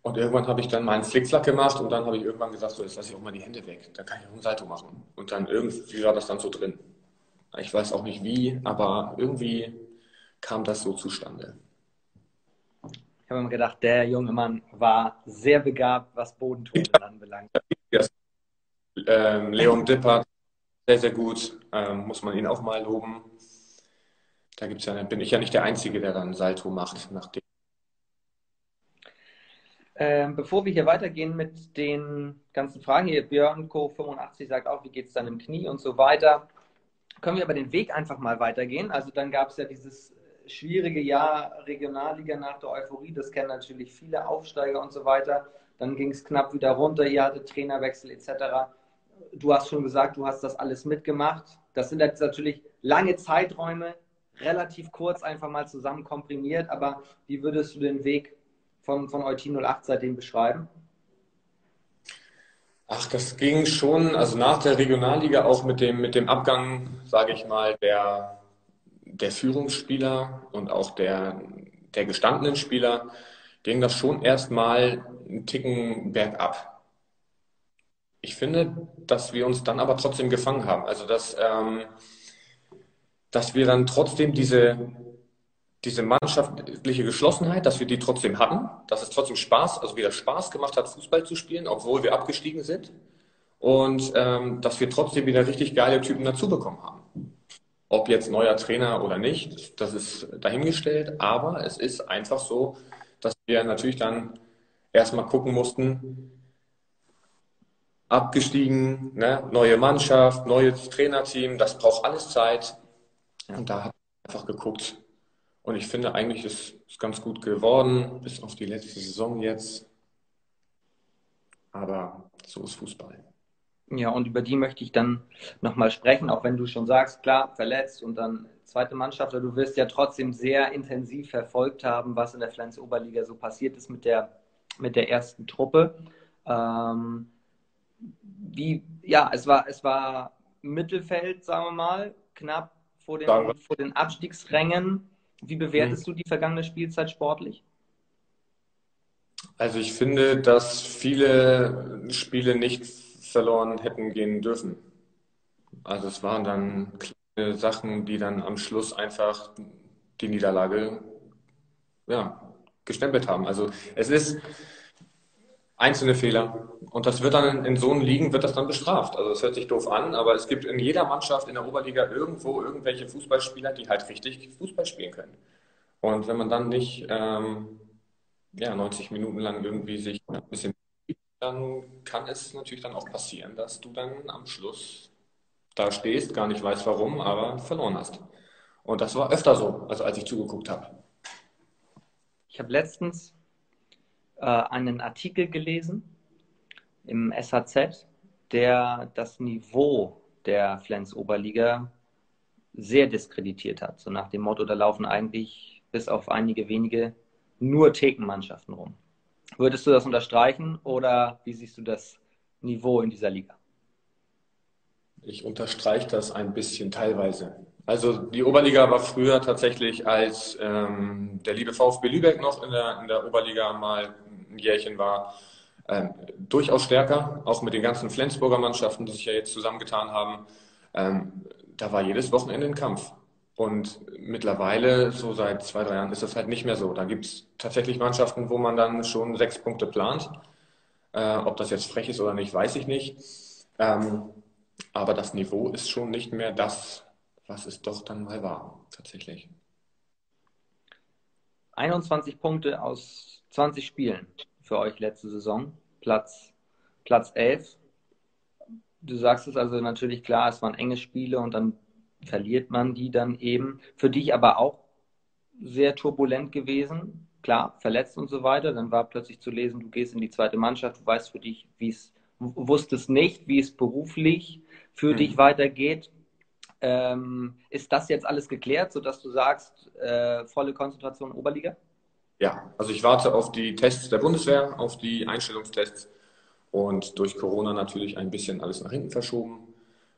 und 0.07 0.17
irgendwann 0.17 0.47
habe 0.47 0.61
ich 0.61 0.67
dann 0.67 0.85
meinen 0.85 1.03
Flickflack 1.03 1.43
gemacht 1.43 1.79
und 1.79 1.89
dann 1.89 2.05
habe 2.05 2.17
ich 2.17 2.23
irgendwann 2.23 2.51
gesagt, 2.51 2.73
so, 2.73 2.83
jetzt 2.83 2.95
lasse 2.95 3.09
ich 3.09 3.15
auch 3.15 3.21
mal 3.21 3.31
die 3.31 3.41
Hände 3.41 3.65
weg. 3.67 3.89
Dann 3.93 4.05
kann 4.05 4.19
ich 4.21 4.27
auch 4.27 4.33
ein 4.33 4.41
Salto 4.41 4.65
machen. 4.65 5.03
Und 5.15 5.31
dann 5.31 5.47
irgendwie 5.47 6.03
war 6.03 6.13
das 6.13 6.27
dann 6.27 6.39
so 6.39 6.49
drin. 6.49 6.79
Ich 7.57 7.73
weiß 7.73 7.93
auch 7.93 8.03
nicht 8.03 8.23
wie, 8.23 8.59
aber 8.63 9.15
irgendwie 9.17 9.73
kam 10.41 10.63
das 10.63 10.81
so 10.81 10.93
zustande. 10.93 11.57
Ich 12.83 13.31
habe 13.31 13.41
mir 13.41 13.49
gedacht, 13.49 13.77
der 13.81 14.07
junge 14.07 14.31
Mann 14.31 14.61
war 14.71 15.21
sehr 15.25 15.59
begabt, 15.59 16.15
was 16.15 16.33
Bodenturnen 16.33 17.03
anbelangt. 17.03 17.49
Ähm, 19.05 19.53
Leon 19.53 19.85
Dippert, 19.85 20.25
sehr, 20.87 20.99
sehr 20.99 21.11
gut. 21.11 21.59
Ähm, 21.71 22.07
muss 22.07 22.23
man 22.23 22.37
ihn 22.37 22.47
auch 22.47 22.61
mal 22.61 22.81
loben. 22.81 23.23
Da 24.55 24.67
gibt's 24.67 24.85
ja, 24.85 25.01
bin 25.03 25.21
ich 25.21 25.31
ja 25.31 25.39
nicht 25.39 25.53
der 25.53 25.63
Einzige, 25.63 25.99
der 25.99 26.13
dann 26.13 26.33
Salto 26.33 26.69
macht, 26.69 27.11
nachdem 27.11 27.43
ähm, 29.99 30.35
bevor 30.35 30.63
wir 30.63 30.71
hier 30.71 30.85
weitergehen 30.85 31.35
mit 31.35 31.75
den 31.75 32.39
ganzen 32.53 32.81
Fragen, 32.81 33.07
hier 33.07 33.27
Björn 33.27 33.67
Co. 33.67 33.89
85 33.89 34.47
sagt 34.47 34.67
auch, 34.67 34.83
wie 34.83 34.89
geht 34.89 35.07
es 35.07 35.13
dann 35.13 35.25
im 35.27 35.39
Knie 35.39 35.67
und 35.67 35.81
so 35.81 35.97
weiter, 35.97 36.47
können 37.21 37.37
wir 37.37 37.43
aber 37.43 37.55
den 37.55 37.71
Weg 37.71 37.93
einfach 37.93 38.19
mal 38.19 38.39
weitergehen. 38.39 38.91
Also 38.91 39.09
dann 39.09 39.31
gab 39.31 39.49
es 39.49 39.57
ja 39.57 39.65
dieses 39.65 40.13
schwierige 40.45 41.01
Jahr 41.01 41.65
Regionalliga 41.65 42.37
nach 42.37 42.59
der 42.59 42.69
Euphorie, 42.69 43.11
das 43.11 43.31
kennen 43.31 43.47
natürlich 43.47 43.91
viele 43.91 44.27
Aufsteiger 44.27 44.81
und 44.81 44.93
so 44.93 45.03
weiter. 45.03 45.47
Dann 45.79 45.95
ging 45.95 46.11
es 46.11 46.23
knapp 46.23 46.53
wieder 46.53 46.71
runter, 46.71 47.05
ihr 47.05 47.23
hattet 47.23 47.49
Trainerwechsel 47.49 48.11
etc. 48.11 48.69
Du 49.33 49.51
hast 49.51 49.69
schon 49.69 49.83
gesagt, 49.83 50.17
du 50.17 50.27
hast 50.27 50.43
das 50.43 50.55
alles 50.55 50.85
mitgemacht. 50.85 51.57
Das 51.73 51.89
sind 51.89 51.99
jetzt 51.99 52.21
natürlich 52.21 52.61
lange 52.81 53.15
Zeiträume, 53.15 53.95
relativ 54.39 54.91
kurz 54.91 55.23
einfach 55.23 55.49
mal 55.49 55.67
zusammen 55.67 56.03
komprimiert, 56.03 56.69
aber 56.69 57.01
wie 57.25 57.41
würdest 57.41 57.75
du 57.75 57.79
den 57.79 58.03
Weg 58.03 58.36
von, 58.87 59.09
von 59.09 59.21
Eutin 59.21 59.57
08 59.61 59.83
seitdem 59.83 60.15
beschreiben? 60.15 60.69
Ach, 62.87 63.05
das 63.09 63.35
ging 63.35 63.65
schon, 63.65 64.15
also 64.15 64.37
nach 64.37 64.63
der 64.63 64.77
Regionalliga 64.77 65.43
auch 65.43 65.65
mit 65.65 65.81
dem, 65.81 65.99
mit 65.99 66.15
dem 66.15 66.29
Abgang, 66.29 67.01
sage 67.05 67.33
ich 67.33 67.45
mal, 67.45 67.75
der, 67.81 68.39
der 69.01 69.31
Führungsspieler 69.31 70.47
und 70.53 70.71
auch 70.71 70.91
der, 70.91 71.41
der 71.95 72.05
gestandenen 72.05 72.55
Spieler, 72.55 73.09
ging 73.61 73.81
das 73.81 73.93
schon 73.93 74.21
erstmal 74.21 75.05
einen 75.27 75.45
Ticken 75.45 76.13
bergab. 76.13 76.81
Ich 78.21 78.35
finde, 78.35 78.87
dass 79.05 79.33
wir 79.33 79.45
uns 79.45 79.65
dann 79.65 79.81
aber 79.81 79.97
trotzdem 79.97 80.29
gefangen 80.29 80.63
haben. 80.63 80.85
Also, 80.85 81.05
dass, 81.05 81.35
ähm, 81.37 81.83
dass 83.31 83.53
wir 83.53 83.65
dann 83.65 83.85
trotzdem 83.85 84.31
diese, 84.31 84.93
diese 85.83 86.01
mannschaftliche 86.01 87.03
Geschlossenheit, 87.03 87.65
dass 87.65 87.79
wir 87.79 87.87
die 87.87 87.99
trotzdem 87.99 88.39
hatten, 88.39 88.69
dass 88.87 89.03
es 89.03 89.09
trotzdem 89.09 89.35
Spaß, 89.35 89.79
also 89.79 89.95
wieder 89.95 90.11
Spaß 90.11 90.51
gemacht 90.51 90.75
hat, 90.75 90.89
Fußball 90.89 91.23
zu 91.23 91.35
spielen, 91.35 91.67
obwohl 91.67 92.03
wir 92.03 92.13
abgestiegen 92.13 92.63
sind. 92.63 92.91
Und 93.59 94.11
ähm, 94.15 94.61
dass 94.61 94.79
wir 94.79 94.89
trotzdem 94.89 95.25
wieder 95.25 95.47
richtig 95.47 95.75
geile 95.75 96.01
Typen 96.01 96.23
dazu 96.23 96.47
bekommen 96.49 96.81
haben. 96.81 97.33
Ob 97.89 98.09
jetzt 98.09 98.29
neuer 98.29 98.57
Trainer 98.57 99.03
oder 99.03 99.17
nicht, 99.17 99.79
das 99.79 99.93
ist 99.93 100.27
dahingestellt, 100.39 101.21
aber 101.21 101.65
es 101.65 101.77
ist 101.77 102.01
einfach 102.01 102.39
so, 102.39 102.77
dass 103.21 103.33
wir 103.45 103.63
natürlich 103.63 103.95
dann 103.95 104.39
erstmal 104.91 105.25
gucken 105.25 105.53
mussten, 105.53 106.31
abgestiegen, 108.09 109.11
ne? 109.15 109.47
neue 109.51 109.77
Mannschaft, 109.77 110.45
neues 110.45 110.89
Trainerteam, 110.89 111.57
das 111.57 111.77
braucht 111.77 112.05
alles 112.05 112.29
Zeit. 112.29 112.77
Und 113.47 113.69
da 113.69 113.85
hat 113.85 113.91
einfach 114.27 114.45
geguckt, 114.45 114.97
und 115.67 115.75
ich 115.75 115.87
finde 115.87 116.15
eigentlich, 116.15 116.45
ist 116.45 116.79
es 116.87 116.97
ganz 116.97 117.21
gut 117.21 117.41
geworden, 117.41 118.21
bis 118.23 118.41
auf 118.41 118.55
die 118.55 118.65
letzte 118.65 119.01
Saison 119.01 119.41
jetzt. 119.41 119.85
Aber 121.73 122.31
so 122.45 122.63
ist 122.63 122.75
Fußball. 122.75 123.21
Ja, 123.89 124.11
und 124.11 124.27
über 124.27 124.41
die 124.41 124.55
möchte 124.55 124.85
ich 124.85 124.93
dann 124.93 125.23
nochmal 125.59 125.91
sprechen, 125.91 126.29
auch 126.29 126.45
wenn 126.45 126.55
du 126.55 126.67
schon 126.67 126.85
sagst, 126.85 127.21
klar, 127.21 127.53
verletzt 127.53 128.01
und 128.01 128.15
dann 128.15 128.47
zweite 128.63 128.95
Mannschaft, 128.95 129.33
aber 129.33 129.41
du 129.41 129.57
wirst 129.57 129.75
ja 129.75 129.87
trotzdem 129.87 130.31
sehr 130.31 130.71
intensiv 130.71 131.31
verfolgt 131.31 131.83
haben, 131.83 132.15
was 132.15 132.33
in 132.33 132.39
der 132.39 132.51
Flens 132.51 132.79
Oberliga 132.79 133.25
so 133.25 133.35
passiert 133.35 133.75
ist 133.75 133.89
mit 133.89 134.05
der, 134.05 134.39
mit 134.79 134.95
der 134.95 135.09
ersten 135.09 135.47
Truppe. 135.47 135.97
Ähm, 136.45 137.29
wie, 138.21 138.83
ja, 139.01 139.29
es 139.33 139.45
war, 139.45 139.67
es 139.67 139.83
war 139.83 140.37
Mittelfeld, 140.61 141.43
sagen 141.43 141.65
wir 141.65 141.71
mal, 141.71 142.15
knapp 142.35 142.73
vor 142.99 143.19
den, 143.19 143.27
vor 143.57 143.75
den 143.75 143.93
Abstiegsrängen. 143.97 145.09
Wie 145.41 145.55
bewertest 145.55 146.07
mhm. 146.07 146.11
du 146.11 146.17
die 146.17 146.27
vergangene 146.27 146.63
Spielzeit 146.63 147.11
sportlich? 147.11 147.63
Also 149.57 149.79
ich 149.79 149.93
finde, 149.93 150.41
dass 150.41 150.81
viele 150.81 152.03
Spiele 152.09 152.55
nicht 152.55 152.85
verloren 152.85 153.79
hätten 153.79 154.13
gehen 154.13 154.41
dürfen. 154.41 154.77
Also 155.83 156.07
es 156.07 156.23
waren 156.23 156.43
dann 156.43 156.91
kleine 156.99 157.57
Sachen, 157.57 158.05
die 158.05 158.17
dann 158.17 158.41
am 158.41 158.57
Schluss 158.57 158.93
einfach 158.93 159.51
die 160.21 160.27
Niederlage 160.27 161.03
ja, 162.07 162.41
gestempelt 162.85 163.27
haben. 163.27 163.45
Also 163.45 163.69
es 163.95 164.09
ist 164.09 164.37
einzelne 165.77 166.15
Fehler. 166.15 166.69
Und 166.91 167.05
das 167.05 167.21
wird 167.21 167.33
dann 167.33 167.65
in 167.65 167.77
so 167.77 167.91
einem 167.91 168.01
Ligen 168.01 168.33
wird 168.33 168.43
das 168.43 168.53
dann 168.53 168.67
bestraft. 168.67 169.15
Also 169.15 169.31
es 169.31 169.43
hört 169.43 169.55
sich 169.55 169.67
doof 169.67 169.87
an, 169.87 170.15
aber 170.15 170.33
es 170.35 170.47
gibt 170.47 170.65
in 170.65 170.79
jeder 170.79 171.05
Mannschaft 171.05 171.47
in 171.47 171.53
der 171.53 171.67
Oberliga 171.67 172.09
irgendwo 172.09 172.61
irgendwelche 172.61 173.07
Fußballspieler, 173.07 173.73
die 173.73 173.87
halt 173.87 174.07
richtig 174.09 174.49
Fußball 174.57 174.85
spielen 174.85 175.11
können. 175.11 175.37
Und 176.01 176.27
wenn 176.27 176.37
man 176.37 176.49
dann 176.49 176.69
nicht 176.69 177.05
ähm, 177.09 177.79
ja, 178.53 178.75
90 178.75 179.11
Minuten 179.11 179.39
lang 179.39 179.63
irgendwie 179.63 179.97
sich 179.97 180.21
ein 180.27 180.41
bisschen 180.49 180.73
dann 181.39 182.03
kann 182.03 182.27
es 182.27 182.53
natürlich 182.53 182.83
dann 182.83 182.95
auch 182.95 183.05
passieren, 183.05 183.55
dass 183.55 183.79
du 183.79 183.91
dann 183.93 184.27
am 184.29 184.47
Schluss 184.47 185.11
da 185.75 185.91
stehst, 185.91 186.33
gar 186.33 186.47
nicht 186.47 186.63
weißt 186.63 186.85
warum, 186.87 187.21
aber 187.21 187.59
verloren 187.59 187.95
hast. 187.95 188.19
Und 188.83 189.01
das 189.01 189.15
war 189.15 189.31
öfter 189.31 189.55
so, 189.55 189.85
also 189.87 190.03
als 190.03 190.17
ich 190.17 190.25
zugeguckt 190.25 190.69
habe. 190.69 191.03
Ich 192.47 192.59
habe 192.59 192.71
letztens 192.71 193.36
äh, 194.39 194.45
einen 194.45 195.01
Artikel 195.01 195.47
gelesen 195.47 196.03
im 197.05 197.33
SHZ, 197.33 198.05
der 198.51 199.11
das 199.13 199.39
Niveau 199.39 200.21
der 200.45 200.79
Flens 200.79 201.15
Oberliga 201.15 201.91
sehr 202.73 203.07
diskreditiert 203.07 203.81
hat. 203.81 203.99
So 203.99 204.09
nach 204.09 204.29
dem 204.29 204.41
Motto, 204.41 204.63
da 204.65 204.73
laufen 204.73 205.05
eigentlich 205.05 205.81
bis 205.91 206.07
auf 206.07 206.29
einige 206.29 206.69
wenige 206.69 207.15
nur 207.59 207.91
Thekenmannschaften 207.93 208.73
rum. 208.73 208.93
Würdest 209.57 209.87
du 209.87 209.91
das 209.91 210.05
unterstreichen 210.05 210.79
oder 210.83 211.39
wie 211.43 211.53
siehst 211.53 211.77
du 211.77 211.81
das 211.81 212.19
Niveau 212.61 213.01
in 213.01 213.09
dieser 213.09 213.29
Liga? 213.29 213.55
Ich 215.23 215.43
unterstreiche 215.43 216.07
das 216.07 216.31
ein 216.31 216.53
bisschen 216.53 216.91
teilweise. 216.91 217.65
Also 217.85 218.17
die 218.17 218.43
Oberliga 218.43 218.89
war 218.91 218.99
früher 218.99 219.41
tatsächlich, 219.41 220.05
als 220.05 220.57
ähm, 220.61 221.39
der 221.45 221.53
liebe 221.53 221.73
VfB 221.73 222.09
Lübeck 222.09 222.41
noch 222.41 222.61
in 222.63 222.71
der, 222.71 222.99
in 223.01 223.07
der 223.07 223.25
Oberliga 223.25 223.73
mal 223.73 224.13
ein 224.57 224.59
Jährchen 224.59 224.97
war, 224.97 225.35
ähm, 225.87 226.13
durchaus 226.37 226.83
stärker, 226.83 227.41
auch 227.45 227.61
mit 227.61 227.73
den 227.73 227.81
ganzen 227.81 228.09
Flensburger 228.09 228.57
Mannschaften, 228.57 229.05
die 229.05 229.13
sich 229.13 229.25
ja 229.25 229.33
jetzt 229.33 229.53
zusammengetan 229.53 230.11
haben. 230.11 230.45
Ähm, 230.93 231.45
da 231.77 231.91
war 231.91 232.01
jedes 232.01 232.31
Wochenende 232.31 232.67
ein 232.67 232.75
Kampf. 232.75 233.13
Und 233.55 234.01
mittlerweile, 234.19 235.11
so 235.11 235.33
seit 235.33 235.63
zwei, 235.63 235.83
drei 235.83 235.95
Jahren, 235.95 236.11
ist 236.11 236.21
das 236.21 236.35
halt 236.35 236.47
nicht 236.47 236.65
mehr 236.65 236.75
so. 236.75 236.93
Da 236.93 237.05
gibt 237.05 237.25
es 237.25 237.47
tatsächlich 237.57 237.97
Mannschaften, 237.97 238.49
wo 238.49 238.57
man 238.57 238.75
dann 238.75 239.03
schon 239.03 239.35
sechs 239.35 239.57
Punkte 239.57 239.87
plant. 239.87 240.29
Äh, 241.13 241.37
ob 241.37 241.57
das 241.57 241.69
jetzt 241.69 241.91
frech 241.91 242.09
ist 242.09 242.19
oder 242.19 242.33
nicht, 242.33 242.53
weiß 242.53 242.75
ich 242.75 242.85
nicht. 242.85 243.17
Ähm, 243.79 244.29
aber 244.93 245.13
das 245.13 245.33
Niveau 245.33 245.69
ist 245.69 245.89
schon 245.89 246.11
nicht 246.11 246.33
mehr 246.33 246.51
das, 246.51 247.05
was 247.47 247.65
es 247.65 247.81
doch 247.81 248.03
dann 248.03 248.23
mal 248.23 248.43
war, 248.43 248.85
tatsächlich. 248.91 249.49
21 251.71 252.39
Punkte 252.39 252.81
aus 252.81 253.43
20 253.57 253.87
Spielen 253.87 254.27
für 254.61 254.77
euch 254.77 254.99
letzte 254.99 255.29
Saison. 255.29 255.73
Platz, 255.99 256.53
Platz 257.05 257.31
11. 257.33 257.79
Du 259.01 259.15
sagst 259.15 259.47
es 259.47 259.57
also 259.57 259.81
natürlich 259.81 260.23
klar, 260.23 260.49
es 260.49 260.61
waren 260.61 260.75
enge 260.75 260.95
Spiele 260.95 261.39
und 261.39 261.55
dann 261.55 261.73
verliert 262.23 262.69
man 262.69 262.93
die 262.93 263.09
dann 263.09 263.33
eben. 263.39 263.79
Für 263.95 264.11
dich 264.11 264.31
aber 264.31 264.59
auch 264.59 264.83
sehr 265.59 265.95
turbulent 265.95 266.51
gewesen. 266.51 267.27
Klar, 267.41 267.75
verletzt 267.79 268.15
und 268.19 268.29
so 268.29 268.43
weiter. 268.43 268.73
Dann 268.73 268.91
war 268.91 269.05
plötzlich 269.05 269.39
zu 269.39 269.49
lesen, 269.49 269.79
du 269.79 269.89
gehst 269.89 270.13
in 270.13 270.21
die 270.21 270.29
zweite 270.29 270.57
Mannschaft, 270.57 271.01
du 271.01 271.05
weißt 271.07 271.31
für 271.31 271.39
dich, 271.39 271.67
wie 271.79 271.89
es, 271.89 272.13
wusstest 272.37 273.09
nicht, 273.09 273.47
wie 273.47 273.57
es 273.57 273.75
beruflich 273.75 274.61
für 274.93 275.13
mhm. 275.13 275.17
dich 275.17 275.37
weitergeht. 275.39 276.11
Ähm, 276.79 277.55
ist 277.71 277.91
das 277.91 278.07
jetzt 278.07 278.27
alles 278.27 278.49
geklärt, 278.49 278.91
sodass 278.93 279.19
du 279.19 279.31
sagst, 279.31 279.91
äh, 279.95 280.45
volle 280.45 280.75
Konzentration 280.75 281.31
Oberliga? 281.31 281.75
Ja, 282.39 282.71
also 282.77 282.91
ich 282.91 283.03
warte 283.03 283.33
auf 283.33 283.51
die 283.51 283.75
Tests 283.75 284.09
der 284.09 284.19
Bundeswehr, 284.19 284.79
auf 284.79 284.97
die 284.97 285.27
Einstellungstests 285.27 286.09
und 286.71 287.17
durch 287.17 287.35
Corona 287.35 287.73
natürlich 287.73 288.17
ein 288.17 288.29
bisschen 288.29 288.61
alles 288.61 288.81
nach 288.81 288.91
hinten 288.91 289.09
verschoben. 289.09 289.73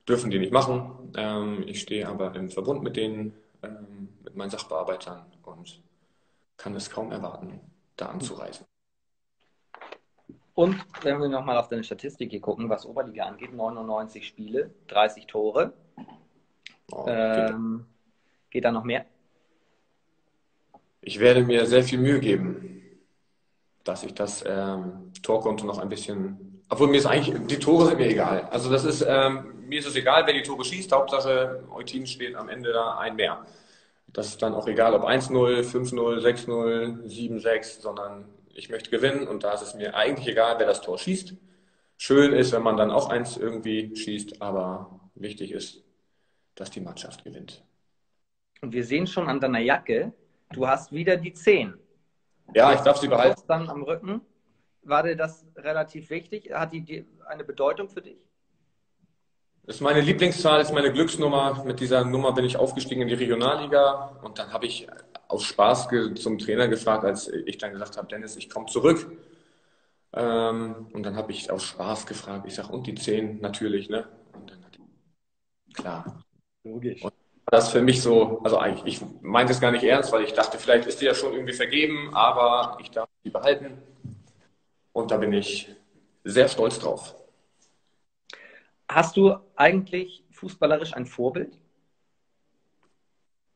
Dürfen 0.08 0.30
die 0.30 0.40
nicht 0.40 0.52
machen. 0.52 1.14
Ähm, 1.16 1.64
ich 1.68 1.82
stehe 1.82 2.08
aber 2.08 2.36
im 2.36 2.50
Verbund 2.50 2.84
mit 2.84 2.98
denen, 2.98 3.36
ähm, 3.64 4.10
mit 4.24 4.36
meinen 4.36 4.50
Sachbearbeitern 4.50 5.26
und 5.44 5.82
kann 6.58 6.76
es 6.76 6.90
kaum 6.90 7.12
erwarten, 7.12 7.62
da 7.96 8.08
anzureisen. 8.08 8.66
Und 10.56 10.76
wenn 11.04 11.22
wir 11.22 11.30
nochmal 11.30 11.58
auf 11.58 11.70
deine 11.70 11.86
Statistik 11.86 12.32
hier 12.32 12.42
gucken, 12.42 12.68
was 12.68 12.86
Oberliga 12.86 13.24
angeht, 13.24 13.54
99 13.54 14.28
Spiele, 14.28 14.72
30 14.88 15.26
Tore. 15.26 15.72
Oh, 16.92 17.06
ähm, 17.08 17.86
geht 18.50 18.66
da 18.66 18.72
noch 18.72 18.84
mehr? 18.84 19.06
Ich 21.02 21.20
werde 21.20 21.44
mir 21.44 21.66
sehr 21.66 21.84
viel 21.84 22.00
Mühe 22.00 22.20
geben, 22.20 22.82
dass 23.84 24.04
ich 24.04 24.14
das 24.14 24.44
ähm, 24.46 25.12
Torkonto 25.24 25.66
noch 25.66 25.80
ein 25.80 25.90
bisschen. 25.90 26.62
Obwohl 26.70 26.88
mir 26.88 26.98
ist 26.98 27.06
eigentlich, 27.06 27.36
die 27.48 27.60
Tore 27.60 27.88
sind 27.88 27.98
mir 27.98 28.10
egal. 28.10 28.48
Also 28.52 28.70
das 28.70 28.84
ist, 28.84 29.06
ähm, 29.08 29.68
mir 29.68 29.80
ist 29.80 29.88
es 29.88 29.96
egal, 29.96 30.26
wer 30.26 30.34
die 30.34 30.44
Tore 30.44 30.64
schießt. 30.64 30.92
Hauptsache, 30.92 31.64
Eutin 31.72 32.06
steht 32.06 32.36
am 32.36 32.50
Ende 32.50 32.74
da 32.74 32.98
ein 32.98 33.16
mehr. 33.16 33.46
Das 34.08 34.28
ist 34.28 34.42
dann 34.42 34.54
auch 34.54 34.68
egal, 34.68 34.94
ob 34.94 35.04
1-0, 35.04 35.62
5-0, 35.62 36.20
6-0, 36.20 37.04
7-6, 37.08 37.82
sondern 37.82 38.26
ich 38.54 38.70
möchte 38.70 38.90
gewinnen 38.90 39.28
und 39.28 39.44
da 39.44 39.54
ist 39.54 39.62
es 39.62 39.76
mir 39.76 39.96
eigentlich 39.96 40.28
egal, 40.28 40.56
wer 40.58 40.68
das 40.68 40.82
Tor 40.82 40.98
schießt. 40.98 41.34
Schön 41.98 42.34
ist, 42.34 42.52
wenn 42.52 42.64
man 42.64 42.78
dann 42.78 42.92
auch 42.92 43.10
eins 43.10 43.38
irgendwie 43.38 43.96
schießt, 43.96 44.42
aber 44.42 45.00
wichtig 45.16 45.52
ist, 45.52 45.84
dass 46.56 46.72
die 46.72 46.82
Mannschaft 46.82 47.24
gewinnt. 47.24 47.64
Und 48.62 48.74
wir 48.74 48.84
sehen 48.84 49.08
schon 49.08 49.28
an 49.28 49.40
deiner 49.40 49.60
Jacke, 49.60 50.14
du 50.52 50.68
hast 50.68 50.92
wieder 50.92 51.18
die 51.18 51.34
10. 51.34 51.74
Ja, 52.54 52.74
ich 52.74 52.82
darf 52.82 52.98
sie 52.98 53.08
behalten. 53.08 53.42
Dann 53.48 53.70
am 53.70 53.84
Rücken. 53.84 54.22
War 54.84 55.04
dir 55.04 55.16
das 55.16 55.46
relativ 55.56 56.10
wichtig? 56.10 56.52
Hat 56.54 56.74
die 56.74 57.06
eine 57.28 57.44
Bedeutung 57.44 57.90
für 57.90 58.02
dich? 58.02 58.18
Das 59.66 59.76
ist 59.76 59.82
meine 59.82 60.02
Lieblingszahl, 60.02 60.62
ist 60.62 60.74
meine 60.74 60.92
Glücksnummer. 60.92 61.64
Mit 61.64 61.80
dieser 61.80 62.04
Nummer 62.04 62.34
bin 62.34 62.44
ich 62.44 62.58
aufgestiegen 62.58 63.04
in 63.04 63.08
die 63.08 63.14
Regionalliga 63.14 64.18
und 64.24 64.40
dann 64.40 64.52
habe 64.52 64.66
ich 64.66 64.88
aus 65.28 65.44
Spaß 65.44 65.90
zum 66.16 66.40
Trainer 66.40 66.68
gefragt, 66.68 67.06
als 67.06 67.28
ich 67.28 67.60
dann 67.60 67.74
gesagt 67.74 67.96
habe, 67.96 68.08
Dennis, 68.08 68.36
ich 68.36 68.50
komme 68.50 68.66
zurück. 68.66 69.12
Ähm, 70.14 70.88
und 70.92 71.04
dann 71.04 71.16
habe 71.16 71.32
ich 71.32 71.52
aus 71.52 71.64
Spaß 71.66 72.08
gefragt, 72.08 72.46
ich 72.48 72.56
sage, 72.56 72.72
und 72.72 72.88
die 72.88 72.96
10 72.96 73.42
natürlich, 73.42 73.90
ne? 73.90 74.08
Und 74.34 74.50
dann 74.50 74.66
hat 74.66 74.76
die, 74.76 75.74
klar. 75.74 76.24
Logisch. 76.64 77.04
Und 77.04 77.14
das 77.52 77.72
für 77.72 77.82
mich 77.82 78.02
so, 78.02 78.40
also 78.44 78.58
eigentlich, 78.58 79.02
ich 79.02 79.22
meinte 79.22 79.54
es 79.54 79.60
gar 79.60 79.72
nicht 79.72 79.84
ernst, 79.84 80.12
weil 80.12 80.24
ich 80.24 80.34
dachte, 80.34 80.58
vielleicht 80.58 80.88
ist 80.88 81.02
die 81.02 81.06
ja 81.06 81.14
schon 81.14 81.34
irgendwie 81.34 81.54
vergeben, 81.54 82.14
aber 82.14 82.78
ich 82.80 82.92
darf 82.92 83.10
sie 83.24 83.30
behalten. 83.30 83.78
Und 84.94 85.12
da 85.12 85.18
bin 85.18 85.34
ich 85.34 85.70
sehr 86.24 86.48
stolz 86.48 86.80
drauf. 86.80 87.16
Hast 88.88 89.18
du 89.18 89.36
eigentlich 89.56 90.24
fußballerisch 90.32 90.94
ein 90.94 91.06
Vorbild? 91.06 91.58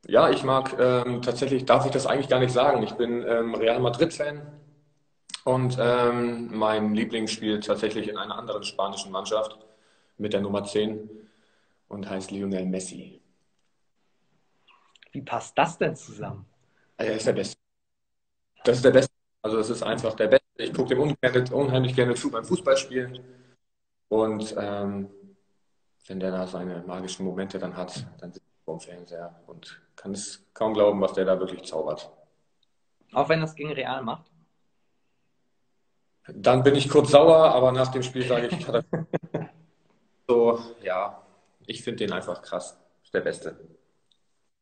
Ja, 0.06 0.30
ich 0.30 0.44
mag 0.44 0.76
ähm, 0.78 1.22
tatsächlich, 1.22 1.64
darf 1.64 1.86
ich 1.86 1.92
das 1.92 2.06
eigentlich 2.06 2.28
gar 2.28 2.38
nicht 2.38 2.52
sagen. 2.52 2.82
Ich 2.82 2.92
bin 2.92 3.24
ähm, 3.26 3.54
Real 3.54 3.80
Madrid-Fan 3.80 4.42
und 5.44 5.76
ähm, 5.80 6.56
mein 6.56 6.94
Liebling 6.94 7.26
spielt 7.26 7.66
tatsächlich 7.66 8.08
in 8.08 8.18
einer 8.18 8.38
anderen 8.38 8.64
spanischen 8.64 9.12
Mannschaft 9.12 9.58
mit 10.18 10.32
der 10.32 10.40
Nummer 10.40 10.62
10 10.64 11.08
und 11.88 12.08
heißt 12.08 12.30
Lionel 12.30 12.66
Messi. 12.66 13.23
Wie 15.14 15.22
passt 15.22 15.56
das 15.56 15.78
denn 15.78 15.94
zusammen? 15.94 16.44
Er 16.96 17.14
ist 17.14 17.26
der 17.26 17.34
Beste. 17.34 17.56
Das 18.64 18.78
ist 18.78 18.84
der 18.84 18.90
Beste. 18.90 19.12
Also 19.42 19.58
das 19.58 19.70
ist 19.70 19.82
einfach 19.84 20.14
der 20.14 20.26
Beste. 20.26 20.44
Ich 20.56 20.74
gucke 20.74 20.88
dem 20.88 21.00
unheimlich 21.52 21.94
gerne 21.94 22.14
zu 22.14 22.32
beim 22.32 22.44
Fußballspielen. 22.44 23.20
Und 24.08 24.54
ähm, 24.58 25.08
wenn 26.08 26.18
der 26.18 26.32
da 26.32 26.48
seine 26.48 26.82
magischen 26.82 27.24
Momente 27.24 27.60
dann 27.60 27.76
hat, 27.76 28.04
dann 28.18 28.32
sitzt 28.32 28.44
er 28.44 28.64
vor 28.64 28.76
dem 28.76 28.80
Fernseher 28.80 29.40
und 29.46 29.80
kann 29.94 30.12
es 30.12 30.44
kaum 30.52 30.74
glauben, 30.74 31.00
was 31.00 31.12
der 31.12 31.24
da 31.24 31.38
wirklich 31.38 31.62
zaubert. 31.62 32.10
Auch 33.12 33.28
wenn 33.28 33.40
das 33.40 33.54
gegen 33.54 33.70
Real 33.72 34.02
macht? 34.02 34.32
Dann 36.26 36.64
bin 36.64 36.74
ich 36.74 36.88
kurz 36.88 37.12
sauer, 37.12 37.54
aber 37.54 37.70
nach 37.70 37.92
dem 37.92 38.02
Spiel 38.02 38.26
sage 38.26 38.48
ich, 38.48 38.66
so, 40.26 40.58
ja, 40.82 41.22
ich 41.66 41.84
finde 41.84 42.04
den 42.04 42.12
einfach 42.12 42.42
krass. 42.42 42.76
Ist 43.04 43.14
der 43.14 43.20
Beste. 43.20 43.56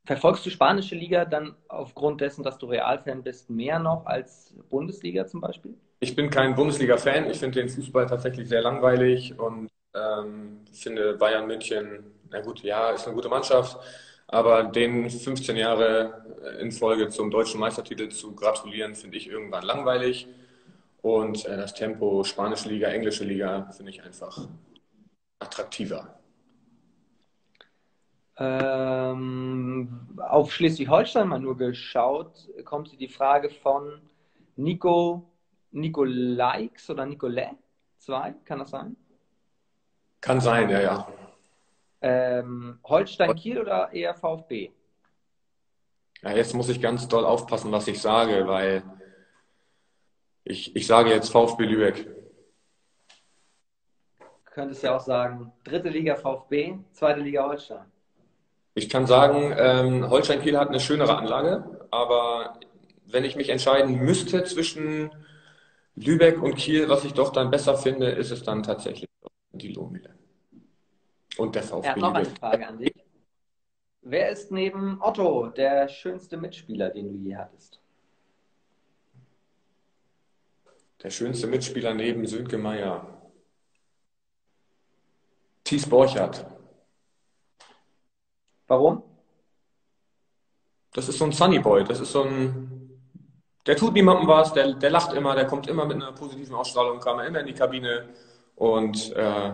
Verfolgst 0.05 0.45
du 0.45 0.49
spanische 0.49 0.95
Liga 0.95 1.23
dann 1.23 1.55
aufgrund 1.69 2.19
dessen, 2.19 2.43
dass 2.43 2.57
du 2.57 2.65
Real-Fan 2.65 3.23
bist, 3.23 3.49
mehr 3.49 3.79
noch 3.79 4.05
als 4.05 4.53
Bundesliga 4.69 5.25
zum 5.25 5.39
Beispiel? 5.39 5.75
Ich 6.01 6.13
bin 6.15 6.29
kein 6.29 6.55
Bundesliga-Fan. 6.55 7.29
Ich 7.29 7.39
finde 7.39 7.61
den 7.61 7.69
Fußball 7.69 8.07
tatsächlich 8.07 8.49
sehr 8.49 8.61
langweilig 8.61 9.39
und 9.39 9.69
ähm, 9.95 10.59
finde 10.73 11.13
Bayern 11.13 11.47
München, 11.47 12.11
na 12.29 12.41
gut, 12.41 12.61
ja, 12.63 12.89
ist 12.89 13.05
eine 13.05 13.15
gute 13.15 13.29
Mannschaft, 13.29 13.77
aber 14.27 14.63
den 14.63 15.09
15 15.09 15.55
Jahre 15.55 16.25
in 16.59 16.71
Folge 16.71 17.07
zum 17.07 17.31
deutschen 17.31 17.59
Meistertitel 17.61 18.09
zu 18.09 18.35
gratulieren, 18.35 18.95
finde 18.95 19.17
ich 19.17 19.29
irgendwann 19.29 19.63
langweilig. 19.63 20.27
Und 21.01 21.45
äh, 21.45 21.55
das 21.55 21.73
Tempo 21.73 22.23
spanische 22.23 22.67
Liga, 22.69 22.87
englische 22.89 23.23
Liga 23.23 23.69
finde 23.71 23.91
ich 23.91 24.03
einfach 24.03 24.47
attraktiver. 25.39 26.19
Ähm, 28.37 30.17
auf 30.17 30.51
Schleswig-Holstein 30.51 31.27
mal 31.27 31.39
nur 31.39 31.57
geschaut, 31.57 32.49
kommt 32.65 32.99
die 32.99 33.07
Frage 33.07 33.49
von 33.49 34.01
Nico 34.55 35.29
Nikolaiks 35.71 36.89
oder 36.89 37.05
Nicolai 37.05 37.55
2, 37.97 38.35
kann 38.45 38.59
das 38.59 38.69
sein? 38.69 38.95
Kann 40.21 40.39
sein, 40.39 40.69
ja, 40.69 40.81
ja. 40.81 41.07
Ähm, 42.01 42.79
Holstein 42.83 43.35
Kiel 43.35 43.59
oder 43.59 43.91
eher 43.91 44.13
VfB? 44.15 44.71
Ja, 46.21 46.31
jetzt 46.31 46.53
muss 46.53 46.69
ich 46.69 46.81
ganz 46.81 47.07
doll 47.07 47.25
aufpassen, 47.25 47.71
was 47.71 47.87
ich 47.87 48.01
sage, 48.01 48.47
weil 48.47 48.83
ich, 50.43 50.75
ich 50.75 50.87
sage 50.87 51.09
jetzt 51.09 51.31
VfB 51.31 51.65
Lübeck. 51.65 52.07
könntest 54.45 54.83
ja 54.83 54.95
auch 54.95 55.01
sagen, 55.01 55.51
dritte 55.63 55.89
Liga 55.89 56.15
VfB, 56.15 56.77
zweite 56.91 57.21
Liga 57.21 57.43
Holstein. 57.43 57.91
Ich 58.75 58.89
kann 58.89 59.05
sagen, 59.05 59.53
ähm, 59.57 60.09
Holstein 60.09 60.41
Kiel 60.41 60.57
hat 60.57 60.69
eine 60.69 60.79
schönere 60.79 61.17
Anlage, 61.17 61.87
aber 61.91 62.59
wenn 63.05 63.23
ich 63.23 63.35
mich 63.35 63.49
entscheiden 63.49 63.99
müsste 63.99 64.43
zwischen 64.45 65.11
Lübeck 65.95 66.41
und 66.41 66.55
Kiel, 66.55 66.89
was 66.89 67.05
ich 67.05 67.13
doch 67.13 67.31
dann 67.31 67.51
besser 67.51 67.77
finde, 67.77 68.09
ist 68.09 68.31
es 68.31 68.43
dann 68.43 68.63
tatsächlich 68.63 69.09
die 69.51 69.73
Lohmühle. 69.73 70.09
Und 71.37 71.55
der 71.55 71.63
VfB. 71.63 71.87
Hat 71.87 71.97
noch 71.97 72.13
eine 72.13 72.25
Frage 72.25 72.67
an 72.67 72.79
dich. 72.79 72.93
Wer 74.01 74.29
ist 74.29 74.51
neben 74.51 75.01
Otto 75.01 75.47
der 75.47 75.87
schönste 75.87 76.37
Mitspieler, 76.37 76.89
den 76.89 77.09
du 77.09 77.17
je 77.17 77.35
hattest? 77.35 77.79
Der 81.01 81.09
schönste 81.09 81.47
Mitspieler 81.47 81.93
neben 81.93 82.25
Sönke 82.25 82.57
Meier. 82.57 83.21
Thies 85.63 85.87
Borchardt. 85.87 86.45
Warum? 88.67 89.03
Das 90.93 91.09
ist 91.09 91.17
so 91.17 91.25
ein 91.25 91.31
Sunny 91.31 91.59
Boy. 91.59 91.83
Das 91.83 91.99
ist 91.99 92.11
so 92.11 92.23
ein. 92.23 92.69
Der 93.65 93.77
tut 93.77 93.93
niemandem 93.93 94.27
was, 94.27 94.53
der, 94.53 94.73
der 94.73 94.89
lacht 94.89 95.13
immer, 95.13 95.35
der 95.35 95.47
kommt 95.47 95.67
immer 95.67 95.85
mit 95.85 95.95
einer 95.95 96.11
positiven 96.11 96.53
Ausstrahlung, 96.53 96.99
kam 96.99 97.19
immer 97.19 97.39
in 97.39 97.47
die 97.47 97.53
Kabine. 97.53 98.09
Und. 98.55 99.11
Äh, 99.13 99.53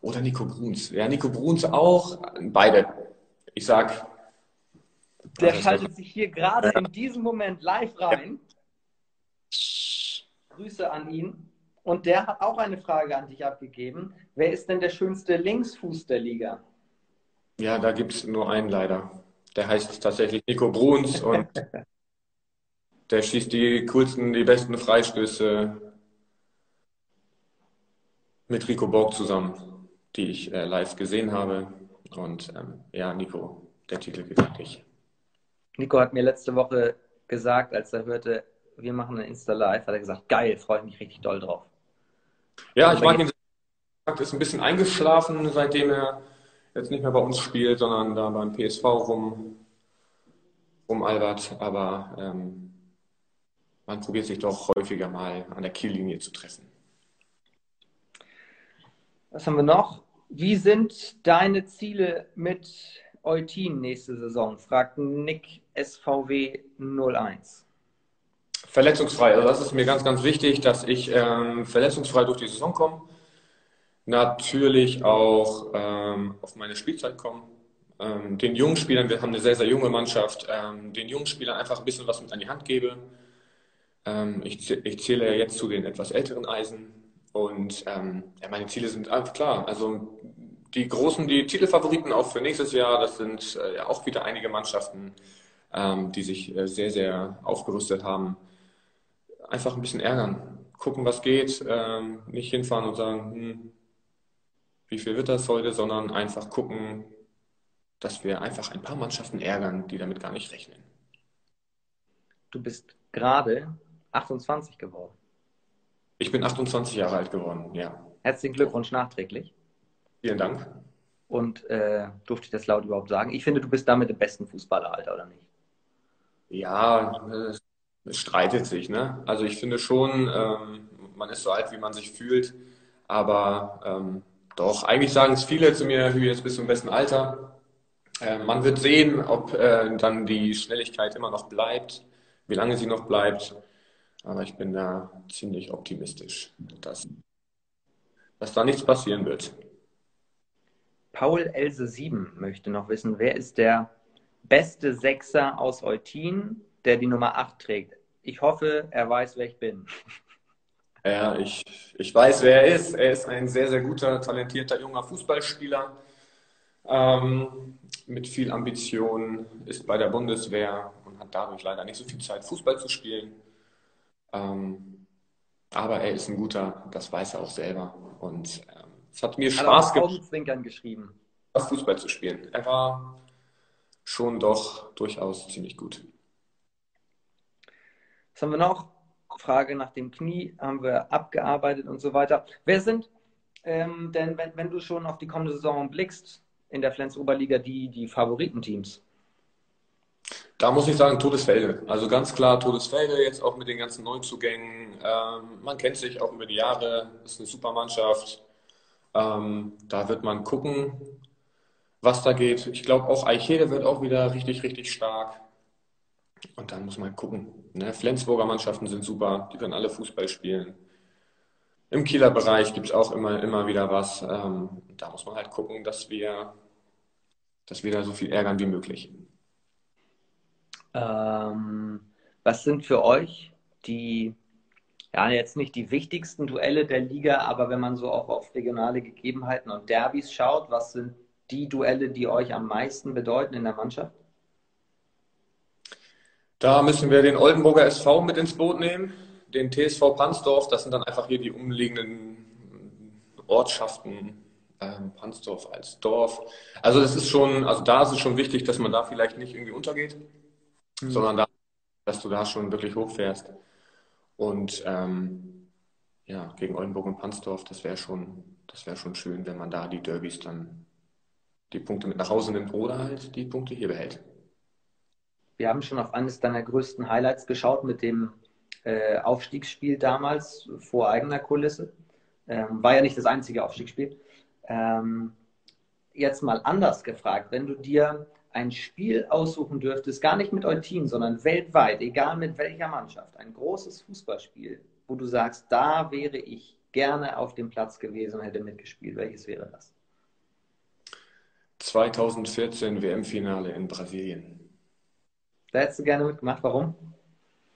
oder 0.00 0.20
Nico 0.20 0.44
Bruns. 0.44 0.90
Ja, 0.90 1.08
Nico 1.08 1.28
Bruns 1.28 1.64
auch. 1.64 2.18
Beide. 2.40 2.86
Ich 3.54 3.66
sag. 3.66 4.06
Der 5.40 5.54
schaltet 5.54 5.94
sich 5.96 6.12
hier 6.12 6.28
gerade 6.28 6.70
in 6.70 6.84
diesem 6.84 7.22
Moment 7.22 7.62
live 7.62 7.98
rein. 8.00 8.38
Grüße 10.50 10.90
an 10.90 11.10
ihn. 11.10 11.50
Und 11.82 12.06
der 12.06 12.26
hat 12.26 12.40
auch 12.40 12.58
eine 12.58 12.78
Frage 12.78 13.16
an 13.16 13.28
dich 13.28 13.44
abgegeben. 13.44 14.14
Wer 14.34 14.52
ist 14.52 14.68
denn 14.68 14.80
der 14.80 14.90
schönste 14.90 15.36
Linksfuß 15.36 16.06
der 16.06 16.20
Liga? 16.20 16.62
Ja, 17.60 17.78
da 17.78 17.92
gibt 17.92 18.12
es 18.14 18.24
nur 18.24 18.50
einen 18.50 18.68
leider. 18.68 19.10
Der 19.56 19.66
heißt 19.66 20.02
tatsächlich 20.02 20.42
Nico 20.46 20.70
Bruns 20.70 21.20
und 21.22 21.48
der 23.10 23.22
schießt 23.22 23.52
die 23.52 23.86
coolsten, 23.86 24.32
die 24.32 24.44
besten 24.44 24.78
Freistöße 24.78 25.80
mit 28.48 28.68
Rico 28.68 28.86
Borg 28.86 29.14
zusammen, 29.14 29.88
die 30.16 30.30
ich 30.30 30.52
äh, 30.52 30.64
live 30.64 30.96
gesehen 30.96 31.32
habe. 31.32 31.72
Und 32.16 32.52
ähm, 32.56 32.84
ja, 32.92 33.12
Nico, 33.12 33.66
der 33.90 34.00
Titel 34.00 34.22
geht 34.22 34.38
an 34.38 34.54
dich. 34.54 34.84
Nico 35.76 35.98
hat 36.00 36.12
mir 36.12 36.22
letzte 36.22 36.54
Woche 36.54 36.96
gesagt, 37.26 37.74
als 37.74 37.92
er 37.92 38.04
hörte, 38.04 38.44
wir 38.76 38.92
machen 38.92 39.18
ein 39.18 39.26
Insta-Live, 39.26 39.86
hat 39.86 39.94
er 39.94 39.98
gesagt, 39.98 40.28
geil, 40.28 40.56
freue 40.56 40.82
mich 40.82 40.98
richtig 41.00 41.20
doll 41.20 41.40
drauf. 41.40 41.62
Ja, 42.74 42.92
ich 42.94 43.00
mag 43.00 43.18
ihn. 43.18 43.30
Er 44.06 44.20
ist 44.20 44.32
ein 44.32 44.38
bisschen 44.38 44.60
eingeschlafen, 44.60 45.50
seitdem 45.52 45.90
er 45.90 46.22
jetzt 46.74 46.90
nicht 46.90 47.02
mehr 47.02 47.10
bei 47.10 47.20
uns 47.20 47.38
spielt, 47.38 47.78
sondern 47.78 48.14
da 48.14 48.30
beim 48.30 48.52
PSV 48.52 48.84
rum, 48.84 49.56
rum 50.88 51.02
Albert. 51.02 51.56
Aber 51.58 52.16
ähm, 52.18 52.72
man 53.86 54.00
probiert 54.00 54.26
sich 54.26 54.38
doch 54.38 54.68
häufiger 54.76 55.08
mal 55.08 55.46
an 55.54 55.62
der 55.62 55.72
Kiellinie 55.72 56.18
zu 56.18 56.30
treffen. 56.30 56.66
Was 59.30 59.46
haben 59.46 59.56
wir 59.56 59.62
noch? 59.62 60.02
Wie 60.28 60.56
sind 60.56 61.26
deine 61.26 61.64
Ziele 61.64 62.26
mit 62.34 63.02
Eutin 63.22 63.80
nächste 63.80 64.16
Saison? 64.16 64.58
fragt 64.58 64.98
Nick 64.98 65.62
SVW 65.74 66.60
01. 66.78 67.64
Verletzungsfrei. 68.66 69.34
Also 69.34 69.48
das 69.48 69.60
ist 69.60 69.72
mir 69.72 69.84
ganz, 69.84 70.04
ganz 70.04 70.22
wichtig, 70.22 70.60
dass 70.60 70.84
ich 70.84 71.10
ähm, 71.14 71.64
verletzungsfrei 71.64 72.24
durch 72.24 72.38
die 72.38 72.48
Saison 72.48 72.72
komme. 72.72 73.02
Natürlich 74.08 75.04
auch 75.04 75.72
ähm, 75.74 76.36
auf 76.40 76.56
meine 76.56 76.74
Spielzeit 76.76 77.18
komme. 77.18 77.42
Ähm, 78.00 78.38
den 78.38 78.56
jungen 78.56 78.76
Spielern, 78.76 79.08
wir 79.08 79.20
haben 79.20 79.28
eine 79.28 79.40
sehr, 79.40 79.54
sehr 79.54 79.66
junge 79.66 79.90
Mannschaft, 79.90 80.46
ähm, 80.50 80.92
den 80.92 81.08
jungen 81.08 81.26
Spielern 81.26 81.58
einfach 81.58 81.78
ein 81.78 81.84
bisschen 81.84 82.06
was 82.06 82.22
mit 82.22 82.32
an 82.32 82.40
die 82.40 82.48
Hand 82.48 82.64
gebe. 82.64 82.96
Ähm, 84.06 84.40
ich, 84.44 84.70
ich, 84.70 85.00
zähle 85.00 85.26
ja 85.26 85.34
jetzt 85.34 85.58
zu 85.58 85.68
den 85.68 85.84
etwas 85.84 86.10
älteren 86.10 86.46
Eisen. 86.46 86.92
Und 87.32 87.84
ähm, 87.86 88.24
ja, 88.40 88.48
meine 88.48 88.66
Ziele 88.66 88.88
sind 88.88 89.10
einfach 89.10 89.34
klar. 89.34 89.68
Also 89.68 90.18
die 90.74 90.88
großen, 90.88 91.28
die 91.28 91.46
Titelfavoriten 91.46 92.12
auch 92.12 92.32
für 92.32 92.40
nächstes 92.40 92.72
Jahr, 92.72 93.00
das 93.00 93.18
sind 93.18 93.56
äh, 93.56 93.76
ja 93.76 93.86
auch 93.88 94.06
wieder 94.06 94.24
einige 94.24 94.48
Mannschaften, 94.48 95.12
die 96.16 96.22
sich 96.22 96.56
äh, 96.56 96.66
sehr, 96.66 96.90
sehr 96.90 97.38
aufgerüstet 97.42 98.02
haben 98.02 98.38
einfach 99.48 99.74
ein 99.74 99.80
bisschen 99.80 100.00
ärgern. 100.00 100.58
Gucken, 100.78 101.04
was 101.04 101.22
geht. 101.22 101.64
Ähm, 101.68 102.20
nicht 102.26 102.50
hinfahren 102.50 102.88
und 102.88 102.94
sagen, 102.94 103.34
hm, 103.34 103.72
wie 104.88 104.98
viel 104.98 105.16
wird 105.16 105.28
das 105.28 105.48
heute, 105.48 105.72
sondern 105.72 106.10
einfach 106.10 106.50
gucken, 106.50 107.04
dass 108.00 108.24
wir 108.24 108.40
einfach 108.42 108.70
ein 108.72 108.82
paar 108.82 108.96
Mannschaften 108.96 109.40
ärgern, 109.40 109.88
die 109.88 109.98
damit 109.98 110.20
gar 110.20 110.32
nicht 110.32 110.52
rechnen. 110.52 110.82
Du 112.50 112.62
bist 112.62 112.94
gerade 113.12 113.74
28 114.12 114.78
geworden. 114.78 115.14
Ich 116.18 116.32
bin 116.32 116.42
28 116.42 116.96
Jahre 116.96 117.16
alt 117.18 117.30
geworden, 117.30 117.74
ja. 117.74 118.04
Herzlichen 118.22 118.54
Glückwunsch 118.54 118.90
nachträglich. 118.90 119.54
Vielen 120.20 120.38
Dank. 120.38 120.66
Und 121.28 121.64
äh, 121.68 122.08
durfte 122.26 122.46
ich 122.46 122.50
das 122.50 122.66
laut 122.66 122.84
überhaupt 122.84 123.10
sagen? 123.10 123.30
Ich 123.30 123.44
finde, 123.44 123.60
du 123.60 123.68
bist 123.68 123.86
damit 123.86 124.08
der 124.08 124.14
besten 124.14 124.46
Fußballer, 124.46 124.94
Alter, 124.94 125.14
oder 125.14 125.26
nicht? 125.26 125.42
Ja, 126.48 127.12
es 128.04 128.16
streitet 128.16 128.66
sich. 128.66 128.88
Ne? 128.88 129.22
Also 129.26 129.44
ich 129.44 129.60
finde 129.60 129.78
schon, 129.78 130.30
ähm, 130.34 130.88
man 131.14 131.28
ist 131.28 131.42
so 131.42 131.50
alt, 131.50 131.70
wie 131.70 131.78
man 131.78 131.92
sich 131.92 132.10
fühlt. 132.10 132.54
Aber 133.06 133.80
ähm, 133.84 134.22
doch, 134.58 134.82
eigentlich 134.82 135.12
sagen 135.12 135.34
es 135.34 135.44
viele 135.44 135.72
zu 135.72 135.84
mir, 135.84 136.14
wie 136.16 136.26
jetzt 136.26 136.42
bis 136.42 136.56
zum 136.56 136.66
besten 136.66 136.88
Alter. 136.88 137.60
Äh, 138.20 138.38
man 138.38 138.64
wird 138.64 138.78
sehen, 138.78 139.20
ob 139.20 139.54
äh, 139.54 139.96
dann 139.96 140.26
die 140.26 140.52
Schnelligkeit 140.54 141.14
immer 141.14 141.30
noch 141.30 141.48
bleibt, 141.48 142.04
wie 142.48 142.56
lange 142.56 142.76
sie 142.76 142.86
noch 142.86 143.06
bleibt. 143.06 143.54
Aber 144.24 144.42
ich 144.42 144.56
bin 144.56 144.72
da 144.72 145.12
ziemlich 145.30 145.72
optimistisch, 145.72 146.52
dass, 146.80 147.06
dass 148.40 148.52
da 148.52 148.64
nichts 148.64 148.84
passieren 148.84 149.24
wird. 149.24 149.54
Paul 151.12 151.42
Else 151.54 151.86
7 151.86 152.32
möchte 152.36 152.70
noch 152.70 152.88
wissen, 152.88 153.18
wer 153.18 153.36
ist 153.36 153.58
der 153.58 153.90
beste 154.42 154.92
Sechser 154.94 155.58
aus 155.58 155.84
Eutin, 155.84 156.60
der 156.84 156.96
die 156.96 157.06
Nummer 157.06 157.38
8 157.38 157.58
trägt? 157.60 157.96
Ich 158.22 158.42
hoffe, 158.42 158.88
er 158.90 159.08
weiß, 159.08 159.36
wer 159.36 159.46
ich 159.46 159.58
bin. 159.58 159.86
Ja, 161.12 161.36
ich, 161.38 161.64
ich 161.96 162.14
weiß, 162.14 162.42
wer 162.42 162.62
er 162.62 162.74
ist. 162.74 162.94
Er 162.94 163.12
ist 163.12 163.28
ein 163.28 163.48
sehr, 163.48 163.68
sehr 163.68 163.80
guter, 163.80 164.20
talentierter 164.20 164.80
junger 164.80 165.02
Fußballspieler 165.02 165.96
ähm, 166.84 167.78
mit 168.06 168.26
viel 168.26 168.50
Ambition, 168.50 169.46
ist 169.66 169.86
bei 169.86 169.98
der 169.98 170.08
Bundeswehr 170.08 170.92
und 171.04 171.18
hat 171.18 171.28
dadurch 171.34 171.62
leider 171.62 171.84
nicht 171.84 171.96
so 171.96 172.04
viel 172.04 172.18
Zeit, 172.18 172.44
Fußball 172.44 172.78
zu 172.78 172.88
spielen. 172.88 173.34
Ähm, 174.32 175.06
aber 175.74 176.00
er 176.00 176.12
ist 176.12 176.28
ein 176.28 176.36
guter, 176.36 176.84
das 176.90 177.12
weiß 177.12 177.34
er 177.34 177.40
auch 177.40 177.50
selber. 177.50 177.94
Und 178.20 178.62
ähm, 178.74 178.90
es 179.12 179.22
hat 179.22 179.38
mir 179.38 179.50
Spaß 179.50 179.92
gemacht, 179.92 180.62
geschrieben. 180.62 181.14
Fußball 181.56 181.98
zu 181.98 182.08
spielen. 182.08 182.52
Er 182.52 182.64
war 182.66 183.20
schon 184.04 184.38
doch 184.38 184.94
durchaus 184.94 185.48
ziemlich 185.48 185.76
gut. 185.76 186.04
Was 188.32 188.42
haben 188.42 188.52
wir 188.52 188.58
noch? 188.58 188.97
Frage 189.38 189.74
nach 189.74 189.92
dem 189.92 190.10
Knie 190.10 190.54
haben 190.58 190.82
wir 190.82 191.12
abgearbeitet 191.12 191.86
und 191.86 192.00
so 192.00 192.12
weiter. 192.12 192.44
Wer 192.64 192.80
sind 192.80 193.08
ähm, 193.64 194.12
denn, 194.12 194.36
wenn, 194.38 194.52
wenn 194.54 194.70
du 194.70 194.80
schon 194.80 195.06
auf 195.06 195.18
die 195.18 195.26
kommende 195.26 195.52
Saison 195.52 195.90
blickst, 195.90 196.42
in 196.70 196.82
der 196.82 196.92
Flens 196.92 197.16
Oberliga 197.16 197.58
die, 197.58 197.88
die 197.88 198.08
Favoritenteams? 198.08 199.02
Da 200.58 200.72
muss 200.72 200.88
ich 200.88 200.96
sagen, 200.96 201.18
Todesfelde. 201.18 201.84
Also 201.86 202.08
ganz 202.08 202.34
klar 202.34 202.58
Todesfelde, 202.58 203.22
jetzt 203.22 203.42
auch 203.42 203.56
mit 203.56 203.68
den 203.68 203.78
ganzen 203.78 204.04
Neuzugängen. 204.04 204.98
Ähm, 205.02 205.62
man 205.62 205.78
kennt 205.78 205.96
sich 205.96 206.20
auch 206.20 206.32
über 206.32 206.46
die 206.46 206.56
Jahre, 206.56 207.10
ist 207.24 207.38
eine 207.38 207.46
super 207.46 207.72
Mannschaft. 207.72 208.42
Ähm, 209.14 209.74
da 209.86 210.08
wird 210.08 210.24
man 210.24 210.44
gucken, 210.44 210.92
was 212.02 212.22
da 212.22 212.32
geht. 212.32 212.66
Ich 212.66 212.82
glaube 212.82 213.06
auch 213.06 213.26
Eichede 213.26 213.70
wird 213.70 213.84
auch 213.84 214.02
wieder 214.02 214.34
richtig, 214.34 214.62
richtig 214.62 214.92
stark. 214.92 215.40
Und 216.56 216.72
dann 216.72 216.84
muss 216.84 216.98
man 216.98 217.14
gucken. 217.14 217.52
Ne? 217.72 217.92
Flensburger 217.92 218.44
Mannschaften 218.44 218.86
sind 218.86 219.04
super, 219.04 219.48
die 219.52 219.58
können 219.58 219.72
alle 219.72 219.90
Fußball 219.90 220.28
spielen. 220.28 220.74
Im 221.90 222.04
Kieler 222.04 222.30
Bereich 222.30 222.74
gibt 222.74 222.86
es 222.86 222.92
auch 222.92 223.12
immer, 223.12 223.42
immer 223.42 223.66
wieder 223.66 223.90
was. 223.90 224.22
Ähm, 224.22 224.82
da 224.96 225.10
muss 225.10 225.24
man 225.24 225.36
halt 225.36 225.50
gucken, 225.50 225.84
dass 225.84 226.10
wir, 226.10 226.52
dass 227.66 227.82
wir 227.82 227.92
da 227.92 228.02
so 228.02 228.12
viel 228.12 228.30
ärgern 228.30 228.58
wie 228.58 228.66
möglich. 228.66 229.10
Ähm, 230.92 232.00
was 232.42 232.64
sind 232.64 232.84
für 232.84 233.04
euch 233.04 233.52
die, 233.86 234.34
ja, 235.14 235.30
jetzt 235.30 235.56
nicht 235.56 235.74
die 235.74 235.90
wichtigsten 235.90 236.46
Duelle 236.46 236.86
der 236.86 237.00
Liga, 237.00 237.38
aber 237.38 237.70
wenn 237.70 237.80
man 237.80 237.96
so 237.96 238.10
auch 238.10 238.28
auf 238.28 238.54
regionale 238.54 239.00
Gegebenheiten 239.00 239.70
und 239.70 239.88
Derbys 239.88 240.32
schaut, 240.32 240.70
was 240.70 240.92
sind 240.92 241.14
die 241.50 241.68
Duelle, 241.68 242.10
die 242.10 242.28
euch 242.28 242.52
am 242.52 242.66
meisten 242.66 243.14
bedeuten 243.14 243.54
in 243.54 243.64
der 243.64 243.74
Mannschaft? 243.74 244.17
Da 246.58 246.82
müssen 246.82 247.10
wir 247.10 247.22
den 247.22 247.36
Oldenburger 247.36 247.86
SV 247.86 248.22
mit 248.22 248.36
ins 248.36 248.54
Boot 248.54 248.80
nehmen, 248.80 249.12
den 249.54 249.70
TSV 249.70 250.16
Pansdorf, 250.16 250.68
das 250.68 250.82
sind 250.82 250.92
dann 250.92 251.04
einfach 251.04 251.28
hier 251.28 251.40
die 251.40 251.52
umliegenden 251.52 252.38
Ortschaften, 253.46 254.44
ähm, 254.80 255.12
Pansdorf 255.14 255.68
als 255.72 255.98
Dorf. 256.00 256.40
Also 256.82 257.00
das 257.00 257.16
ist 257.16 257.28
schon, 257.28 257.64
also 257.64 257.82
da 257.82 258.02
ist 258.02 258.12
es 258.12 258.18
schon 258.18 258.36
wichtig, 258.36 258.64
dass 258.64 258.78
man 258.78 258.92
da 258.92 259.04
vielleicht 259.04 259.38
nicht 259.38 259.54
irgendwie 259.54 259.72
untergeht, 259.72 260.16
mhm. 261.00 261.10
sondern 261.10 261.36
da, 261.36 261.46
dass 262.04 262.20
du 262.22 262.28
da 262.28 262.44
schon 262.44 262.70
wirklich 262.72 262.94
hochfährst. 262.94 263.52
Und 264.36 264.82
ähm, 264.86 265.70
ja, 266.26 266.54
gegen 266.58 266.76
Oldenburg 266.76 267.06
und 267.06 267.18
Pansdorf, 267.18 267.64
das 267.64 267.82
wäre 267.84 267.96
schon, 267.96 268.44
das 268.66 268.86
wäre 268.86 268.96
schon 268.96 269.14
schön, 269.14 269.46
wenn 269.46 269.58
man 269.58 269.70
da 269.70 269.88
die 269.88 270.02
Derbys 270.02 270.40
dann 270.40 270.86
die 271.72 271.80
Punkte 271.80 272.06
mit 272.06 272.16
nach 272.16 272.30
Hause 272.30 272.52
nimmt 272.52 272.72
oder 272.72 272.98
halt 272.98 273.34
die 273.34 273.44
Punkte 273.44 273.74
hier 273.74 273.88
behält. 273.88 274.20
Wir 275.58 275.68
haben 275.68 275.82
schon 275.82 275.98
auf 275.98 276.14
eines 276.14 276.38
deiner 276.38 276.62
größten 276.62 277.10
Highlights 277.10 277.46
geschaut 277.46 277.82
mit 277.82 278.00
dem 278.00 278.32
äh, 278.84 279.18
Aufstiegsspiel 279.18 279.98
damals 279.98 280.70
vor 280.78 281.10
eigener 281.10 281.40
Kulisse. 281.40 281.92
Ähm, 282.46 282.82
war 282.82 282.94
ja 282.94 283.02
nicht 283.02 283.18
das 283.18 283.26
einzige 283.26 283.64
Aufstiegsspiel. 283.64 284.20
Ähm, 284.68 285.32
jetzt 286.14 286.42
mal 286.42 286.60
anders 286.62 287.02
gefragt, 287.02 287.50
wenn 287.50 287.66
du 287.66 287.74
dir 287.74 288.28
ein 288.52 288.70
Spiel 288.70 289.26
aussuchen 289.28 289.80
dürftest, 289.80 290.22
gar 290.22 290.36
nicht 290.36 290.52
mit 290.52 290.64
Eutin, 290.64 291.08
sondern 291.08 291.42
weltweit, 291.42 292.00
egal 292.00 292.36
mit 292.36 292.56
welcher 292.56 292.88
Mannschaft, 292.88 293.36
ein 293.36 293.52
großes 293.52 294.02
Fußballspiel, 294.02 294.80
wo 295.08 295.16
du 295.16 295.26
sagst, 295.26 295.66
da 295.70 296.10
wäre 296.12 296.38
ich 296.38 296.78
gerne 296.92 297.36
auf 297.36 297.54
dem 297.54 297.68
Platz 297.68 297.98
gewesen 297.98 298.38
und 298.40 298.46
hätte 298.46 298.62
mitgespielt, 298.62 299.16
welches 299.16 299.46
wäre 299.48 299.68
das? 299.70 299.92
2014 301.80 303.02
WM-Finale 303.02 303.72
in 303.72 303.88
Brasilien. 303.88 304.57
Da 305.72 305.80
hättest 305.80 305.98
du 305.98 306.04
gerne 306.04 306.24
mitgemacht, 306.24 306.62
warum? 306.62 306.94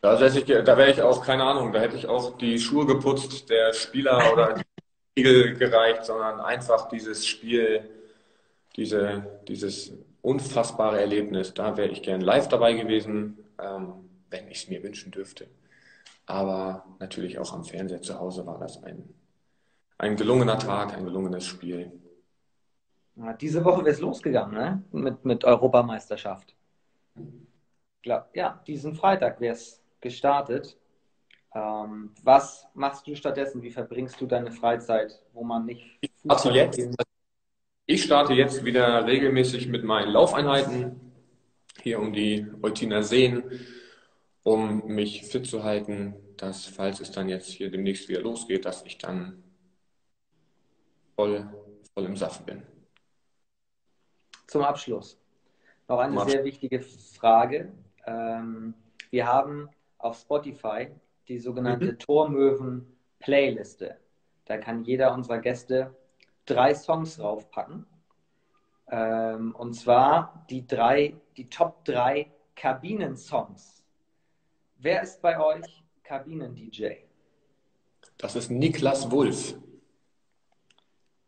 Da, 0.00 0.16
da 0.16 0.76
wäre 0.76 0.90
ich 0.90 1.00
auch, 1.00 1.24
keine 1.24 1.44
Ahnung, 1.44 1.72
da 1.72 1.81
hätte 1.81 1.96
ich 1.96 2.09
auch 2.09 2.37
die 2.37 2.59
Schuhe 2.59 2.87
geputzt, 2.87 3.48
der 3.50 3.72
Spieler 3.72 4.33
oder 4.33 4.55
die 4.55 4.62
Spiegel 5.12 5.55
gereicht, 5.57 6.05
sondern 6.05 6.40
einfach 6.40 6.88
dieses 6.88 7.26
Spiel, 7.26 7.88
diese, 8.76 9.26
dieses 9.46 9.92
unfassbare 10.22 11.00
Erlebnis, 11.00 11.55
da 11.55 11.76
wäre 11.76 11.88
ich 11.88 12.02
gern 12.02 12.20
live 12.20 12.48
dabei 12.48 12.72
gewesen, 12.72 13.38
ähm, 13.61 14.09
wenn 14.31 14.48
ich 14.48 14.62
es 14.62 14.68
mir 14.68 14.83
wünschen 14.83 15.12
dürfte. 15.12 15.46
Aber 16.26 16.85
natürlich 16.98 17.38
auch 17.38 17.52
am 17.52 17.64
Fernseher 17.64 18.02
zu 18.02 18.18
Hause 18.18 18.46
war 18.46 18.59
das 18.59 18.83
ein, 18.83 19.12
ein 19.98 20.16
gelungener 20.16 20.59
Tag, 20.59 20.96
ein 20.96 21.05
gelungenes 21.05 21.44
Spiel. 21.44 21.92
Diese 23.40 23.64
Woche 23.64 23.81
wäre 23.85 23.90
es 23.90 24.00
losgegangen, 24.00 24.55
ne? 24.55 24.83
Mit, 24.90 25.24
mit 25.24 25.44
Europameisterschaft. 25.44 26.55
Ja, 28.04 28.62
diesen 28.66 28.94
Freitag 28.94 29.40
wäre 29.40 29.54
es 29.54 29.82
gestartet. 30.00 30.76
Ähm, 31.54 32.14
was 32.22 32.66
machst 32.74 33.06
du 33.06 33.14
stattdessen? 33.14 33.62
Wie 33.62 33.70
verbringst 33.70 34.20
du 34.20 34.26
deine 34.26 34.50
Freizeit, 34.50 35.22
wo 35.32 35.44
man 35.44 35.66
nicht 35.66 35.98
Fußball 36.22 36.56
jetzt, 36.56 36.96
Ich 37.86 38.04
starte 38.04 38.32
jetzt 38.32 38.64
wieder 38.64 39.06
regelmäßig 39.06 39.68
mit 39.68 39.84
meinen 39.84 40.10
Laufeinheiten 40.10 41.12
hier 41.82 41.98
um 41.98 42.12
die 42.12 42.46
Eutiner 42.62 43.02
Seen, 43.02 43.44
um 44.42 44.86
mich 44.86 45.26
fit 45.26 45.46
zu 45.46 45.62
halten, 45.62 46.14
dass, 46.36 46.66
falls 46.66 47.00
es 47.00 47.10
dann 47.10 47.28
jetzt 47.28 47.48
hier 47.48 47.70
demnächst 47.70 48.08
wieder 48.08 48.20
losgeht, 48.20 48.64
dass 48.64 48.84
ich 48.84 48.98
dann 48.98 49.42
voll, 51.16 51.52
voll 51.94 52.04
im 52.04 52.16
Saft 52.16 52.46
bin. 52.46 52.62
Zum 54.46 54.62
Abschluss 54.62 55.18
noch 55.88 55.98
eine 55.98 56.30
sehr 56.30 56.44
wichtige 56.44 56.80
Frage. 56.80 57.72
Ähm, 58.06 58.74
wir 59.10 59.26
haben 59.26 59.68
auf 59.98 60.18
Spotify 60.18 60.88
die 61.28 61.38
sogenannte 61.38 61.92
mhm. 61.92 61.98
Tormöwen-Playliste. 61.98 63.96
Da 64.44 64.58
kann 64.58 64.84
jeder 64.84 65.14
unserer 65.14 65.38
Gäste 65.38 65.94
drei 66.46 66.74
Songs 66.74 67.16
draufpacken. 67.16 67.86
Ähm, 68.90 69.54
und 69.54 69.74
zwar 69.74 70.44
die 70.50 70.66
drei, 70.66 71.14
die 71.36 71.48
Top 71.48 71.84
3 71.84 72.30
Kabinen-Songs. 72.56 73.82
Wer 74.78 75.02
ist 75.02 75.22
bei 75.22 75.38
euch 75.38 75.82
Kabinen-DJ? 76.02 76.96
Das 78.18 78.36
ist 78.36 78.50
Niklas 78.50 79.10
Wulff. 79.10 79.54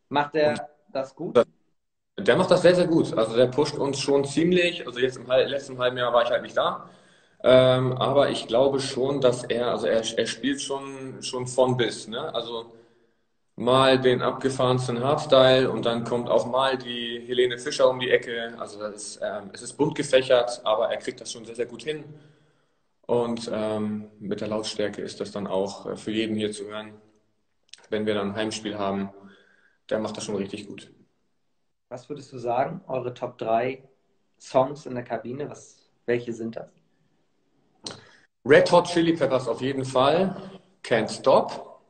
Macht 0.08 0.34
er 0.34 0.68
das 0.92 1.14
gut? 1.14 1.42
Der 2.18 2.36
macht 2.36 2.50
das 2.50 2.62
sehr, 2.62 2.74
sehr 2.74 2.86
gut. 2.86 3.12
Also 3.16 3.36
der 3.36 3.46
pusht 3.46 3.76
uns 3.76 3.98
schon 4.00 4.24
ziemlich. 4.24 4.86
Also 4.86 5.00
jetzt 5.00 5.16
im 5.16 5.26
letzten 5.26 5.78
halben 5.78 5.96
Jahr 5.96 6.12
war 6.12 6.22
ich 6.22 6.30
halt 6.30 6.42
nicht 6.42 6.56
da. 6.56 6.88
Ähm, 7.42 7.92
aber 7.94 8.30
ich 8.30 8.46
glaube 8.46 8.80
schon, 8.80 9.20
dass 9.20 9.44
er, 9.44 9.68
also 9.70 9.86
er, 9.86 10.02
er 10.18 10.26
spielt 10.26 10.60
schon, 10.62 11.22
schon 11.22 11.46
von 11.46 11.76
bis. 11.76 12.08
Ne? 12.08 12.34
Also 12.34 12.72
mal 13.56 14.00
den 14.00 14.22
abgefahrensten 14.22 15.02
Hardstyle 15.04 15.70
und 15.70 15.86
dann 15.86 16.04
kommt 16.04 16.28
auch 16.30 16.46
mal 16.46 16.78
die 16.78 17.22
Helene 17.26 17.58
Fischer 17.58 17.90
um 17.90 18.00
die 18.00 18.10
Ecke. 18.10 18.54
Also 18.58 18.80
das 18.80 18.94
ist, 18.96 19.20
ähm, 19.22 19.50
es 19.54 19.62
ist 19.62 19.74
bunt 19.74 19.96
gefächert, 19.96 20.62
aber 20.64 20.90
er 20.90 20.98
kriegt 20.98 21.20
das 21.20 21.32
schon 21.32 21.44
sehr, 21.44 21.56
sehr 21.56 21.66
gut 21.66 21.82
hin. 21.84 22.04
Und 23.06 23.50
ähm, 23.52 24.10
mit 24.20 24.40
der 24.40 24.48
Lautstärke 24.48 25.02
ist 25.02 25.20
das 25.20 25.32
dann 25.32 25.46
auch 25.46 25.86
äh, 25.86 25.96
für 25.96 26.10
jeden 26.10 26.36
hier 26.36 26.52
zu 26.52 26.66
hören, 26.66 26.94
wenn 27.90 28.06
wir 28.06 28.14
dann 28.14 28.30
ein 28.30 28.36
Heimspiel 28.36 28.78
haben. 28.78 29.10
Der 29.90 29.98
macht 30.00 30.16
das 30.16 30.24
schon 30.24 30.36
richtig 30.36 30.68
gut. 30.68 30.90
Was 31.94 32.08
würdest 32.08 32.32
du 32.32 32.38
sagen, 32.38 32.80
eure 32.88 33.14
Top 33.14 33.38
3 33.38 33.80
Songs 34.40 34.84
in 34.84 34.96
der 34.96 35.04
Kabine? 35.04 35.48
Was, 35.48 35.88
welche 36.06 36.32
sind 36.32 36.56
das? 36.56 36.72
Red 38.44 38.72
Hot 38.72 38.88
Chili 38.88 39.12
Peppers 39.12 39.46
auf 39.46 39.60
jeden 39.60 39.84
Fall. 39.84 40.60
Can't 40.82 41.08
Stop. 41.08 41.84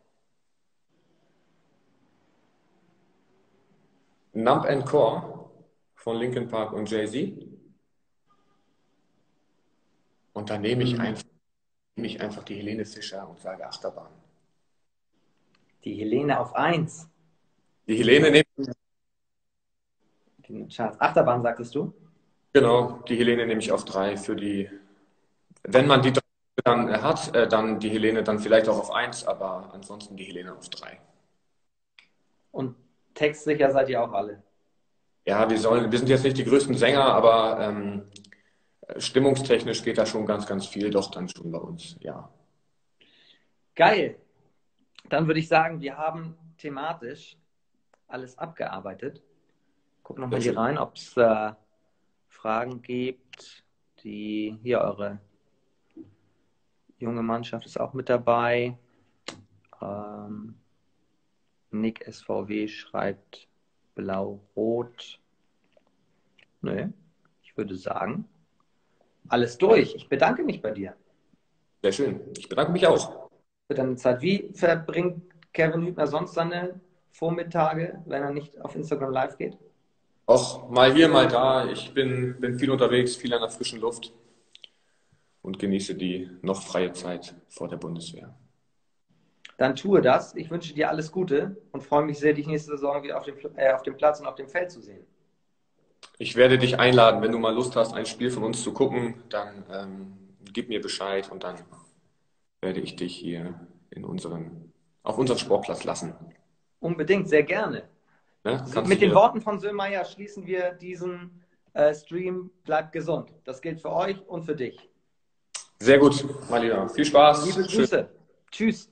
Nump 4.34 4.66
and 4.66 4.84
Core 4.84 5.48
von 5.94 6.18
Linkin 6.18 6.48
Park 6.48 6.74
und 6.74 6.90
Jay-Z. 6.90 7.48
Und 10.34 10.50
dann 10.50 10.60
nehme 10.60 10.82
ich, 10.82 10.92
mhm. 10.92 11.00
einfach, 11.00 11.24
nehme 11.96 12.08
ich 12.08 12.20
einfach 12.20 12.42
die 12.44 12.56
Helene 12.56 12.84
Fischer 12.84 13.26
und 13.26 13.40
sage 13.40 13.66
Achterbahn. 13.66 14.12
Die 15.82 15.94
Helene 15.94 16.38
auf 16.38 16.54
1. 16.54 17.08
Die 17.88 17.96
Helene 17.96 18.30
nehme 18.30 18.44
ich. 18.58 18.83
Achterbahn, 20.98 21.42
sagtest 21.42 21.74
du? 21.74 21.92
Genau, 22.52 23.02
die 23.08 23.16
Helene 23.16 23.46
nehme 23.46 23.60
ich 23.60 23.72
auf 23.72 23.84
3 23.84 24.16
für 24.16 24.36
die, 24.36 24.70
wenn 25.64 25.86
man 25.86 26.02
die 26.02 26.12
dann 26.62 27.02
hat, 27.02 27.34
äh, 27.34 27.48
dann 27.48 27.80
die 27.80 27.90
Helene 27.90 28.22
dann 28.22 28.38
vielleicht 28.38 28.68
auch 28.68 28.78
auf 28.78 28.90
1, 28.92 29.26
aber 29.26 29.70
ansonsten 29.72 30.16
die 30.16 30.24
Helene 30.24 30.54
auf 30.54 30.68
3. 30.68 31.00
Und 32.52 32.76
textsicher 33.14 33.70
seid 33.70 33.88
ihr 33.88 34.02
auch 34.02 34.12
alle? 34.12 34.42
Ja, 35.26 35.48
wir, 35.48 35.58
sollen, 35.58 35.90
wir 35.90 35.98
sind 35.98 36.08
jetzt 36.08 36.24
nicht 36.24 36.36
die 36.36 36.44
größten 36.44 36.76
Sänger, 36.76 37.04
aber 37.04 37.58
ähm, 37.60 38.02
stimmungstechnisch 38.98 39.82
geht 39.82 39.98
da 39.98 40.06
schon 40.06 40.26
ganz, 40.26 40.46
ganz 40.46 40.66
viel 40.66 40.90
doch 40.90 41.10
dann 41.10 41.28
schon 41.28 41.50
bei 41.50 41.58
uns, 41.58 41.96
ja. 42.00 42.30
Geil. 43.74 44.16
Dann 45.08 45.26
würde 45.26 45.40
ich 45.40 45.48
sagen, 45.48 45.80
wir 45.80 45.96
haben 45.96 46.36
thematisch 46.58 47.36
alles 48.06 48.38
abgearbeitet. 48.38 49.22
Guck 50.04 50.18
nochmal 50.18 50.40
hier 50.40 50.56
rein, 50.56 50.76
ob 50.76 50.96
es 50.96 51.16
äh, 51.16 51.52
Fragen 52.28 52.82
gibt, 52.82 53.64
die 54.02 54.58
hier 54.62 54.80
eure 54.82 55.18
junge 56.98 57.22
Mannschaft 57.22 57.64
ist 57.64 57.80
auch 57.80 57.94
mit 57.94 58.10
dabei. 58.10 58.76
Ähm, 59.80 60.56
Nick 61.70 62.04
SVW 62.04 62.68
schreibt 62.68 63.48
blau-rot. 63.94 65.20
Nö, 66.60 66.88
ich 67.42 67.56
würde 67.56 67.74
sagen, 67.74 68.28
alles 69.28 69.56
durch. 69.56 69.94
Ich 69.94 70.08
bedanke 70.10 70.44
mich 70.44 70.60
bei 70.60 70.70
dir. 70.70 70.94
Sehr 71.82 71.92
schön. 71.92 72.20
Ich 72.36 72.48
bedanke 72.48 72.72
mich 72.72 72.86
auch. 72.86 73.30
Für 73.68 73.74
deine 73.74 73.96
Zeit. 73.96 74.20
Wie 74.20 74.52
verbringt 74.52 75.22
Kevin 75.54 75.86
Hübner 75.86 76.06
sonst 76.06 76.34
seine 76.34 76.78
Vormittage, 77.10 78.02
wenn 78.04 78.22
er 78.22 78.32
nicht 78.32 78.60
auf 78.60 78.76
Instagram 78.76 79.10
live 79.10 79.38
geht? 79.38 79.56
Auch 80.26 80.70
mal 80.70 80.92
hier, 80.92 81.08
mal 81.08 81.28
da. 81.28 81.66
Ich 81.66 81.92
bin, 81.92 82.40
bin 82.40 82.58
viel 82.58 82.70
unterwegs, 82.70 83.16
viel 83.16 83.32
an 83.34 83.40
der 83.40 83.50
frischen 83.50 83.80
Luft 83.80 84.12
und 85.42 85.58
genieße 85.58 85.94
die 85.94 86.30
noch 86.40 86.62
freie 86.62 86.92
Zeit 86.92 87.34
vor 87.48 87.68
der 87.68 87.76
Bundeswehr. 87.76 88.34
Dann 89.58 89.76
tue 89.76 90.00
das. 90.00 90.34
Ich 90.34 90.50
wünsche 90.50 90.74
dir 90.74 90.88
alles 90.88 91.12
Gute 91.12 91.56
und 91.72 91.82
freue 91.82 92.04
mich 92.04 92.18
sehr, 92.18 92.32
dich 92.32 92.46
nächste 92.46 92.72
Saison 92.72 93.02
wieder 93.02 93.18
auf 93.18 93.24
dem, 93.24 93.36
äh, 93.56 93.72
auf 93.72 93.82
dem 93.82 93.96
Platz 93.96 94.20
und 94.20 94.26
auf 94.26 94.34
dem 94.34 94.48
Feld 94.48 94.70
zu 94.70 94.80
sehen. 94.80 95.06
Ich 96.18 96.36
werde 96.36 96.58
dich 96.58 96.78
einladen, 96.78 97.22
wenn 97.22 97.32
du 97.32 97.38
mal 97.38 97.54
Lust 97.54 97.76
hast, 97.76 97.92
ein 97.92 98.06
Spiel 98.06 98.30
von 98.30 98.44
uns 98.44 98.62
zu 98.62 98.72
gucken, 98.72 99.22
dann 99.28 99.64
ähm, 99.70 100.12
gib 100.52 100.68
mir 100.68 100.80
Bescheid 100.80 101.30
und 101.30 101.44
dann 101.44 101.56
werde 102.60 102.80
ich 102.80 102.96
dich 102.96 103.14
hier 103.14 103.60
in 103.90 104.04
unseren, 104.04 104.72
auf 105.02 105.18
unseren 105.18 105.38
Sportplatz 105.38 105.84
lassen. 105.84 106.14
Unbedingt, 106.80 107.28
sehr 107.28 107.42
gerne. 107.42 107.88
Ne? 108.44 108.62
Mit 108.86 109.00
den 109.00 109.14
Worten 109.14 109.40
von 109.40 109.58
Söhlmeier 109.58 110.04
schließen 110.04 110.46
wir 110.46 110.72
diesen 110.72 111.42
äh, 111.72 111.94
Stream. 111.94 112.50
Bleibt 112.64 112.92
gesund. 112.92 113.34
Das 113.44 113.60
gilt 113.60 113.80
für 113.80 113.90
euch 113.90 114.20
und 114.28 114.44
für 114.44 114.54
dich. 114.54 114.78
Sehr 115.78 115.98
gut, 115.98 116.24
mein 116.50 116.62
Lieber. 116.62 116.88
Viel 116.88 117.04
Spaß. 117.04 117.46
Liebe 117.46 117.66
Grüße. 117.66 118.08
Tschüss. 118.50 118.90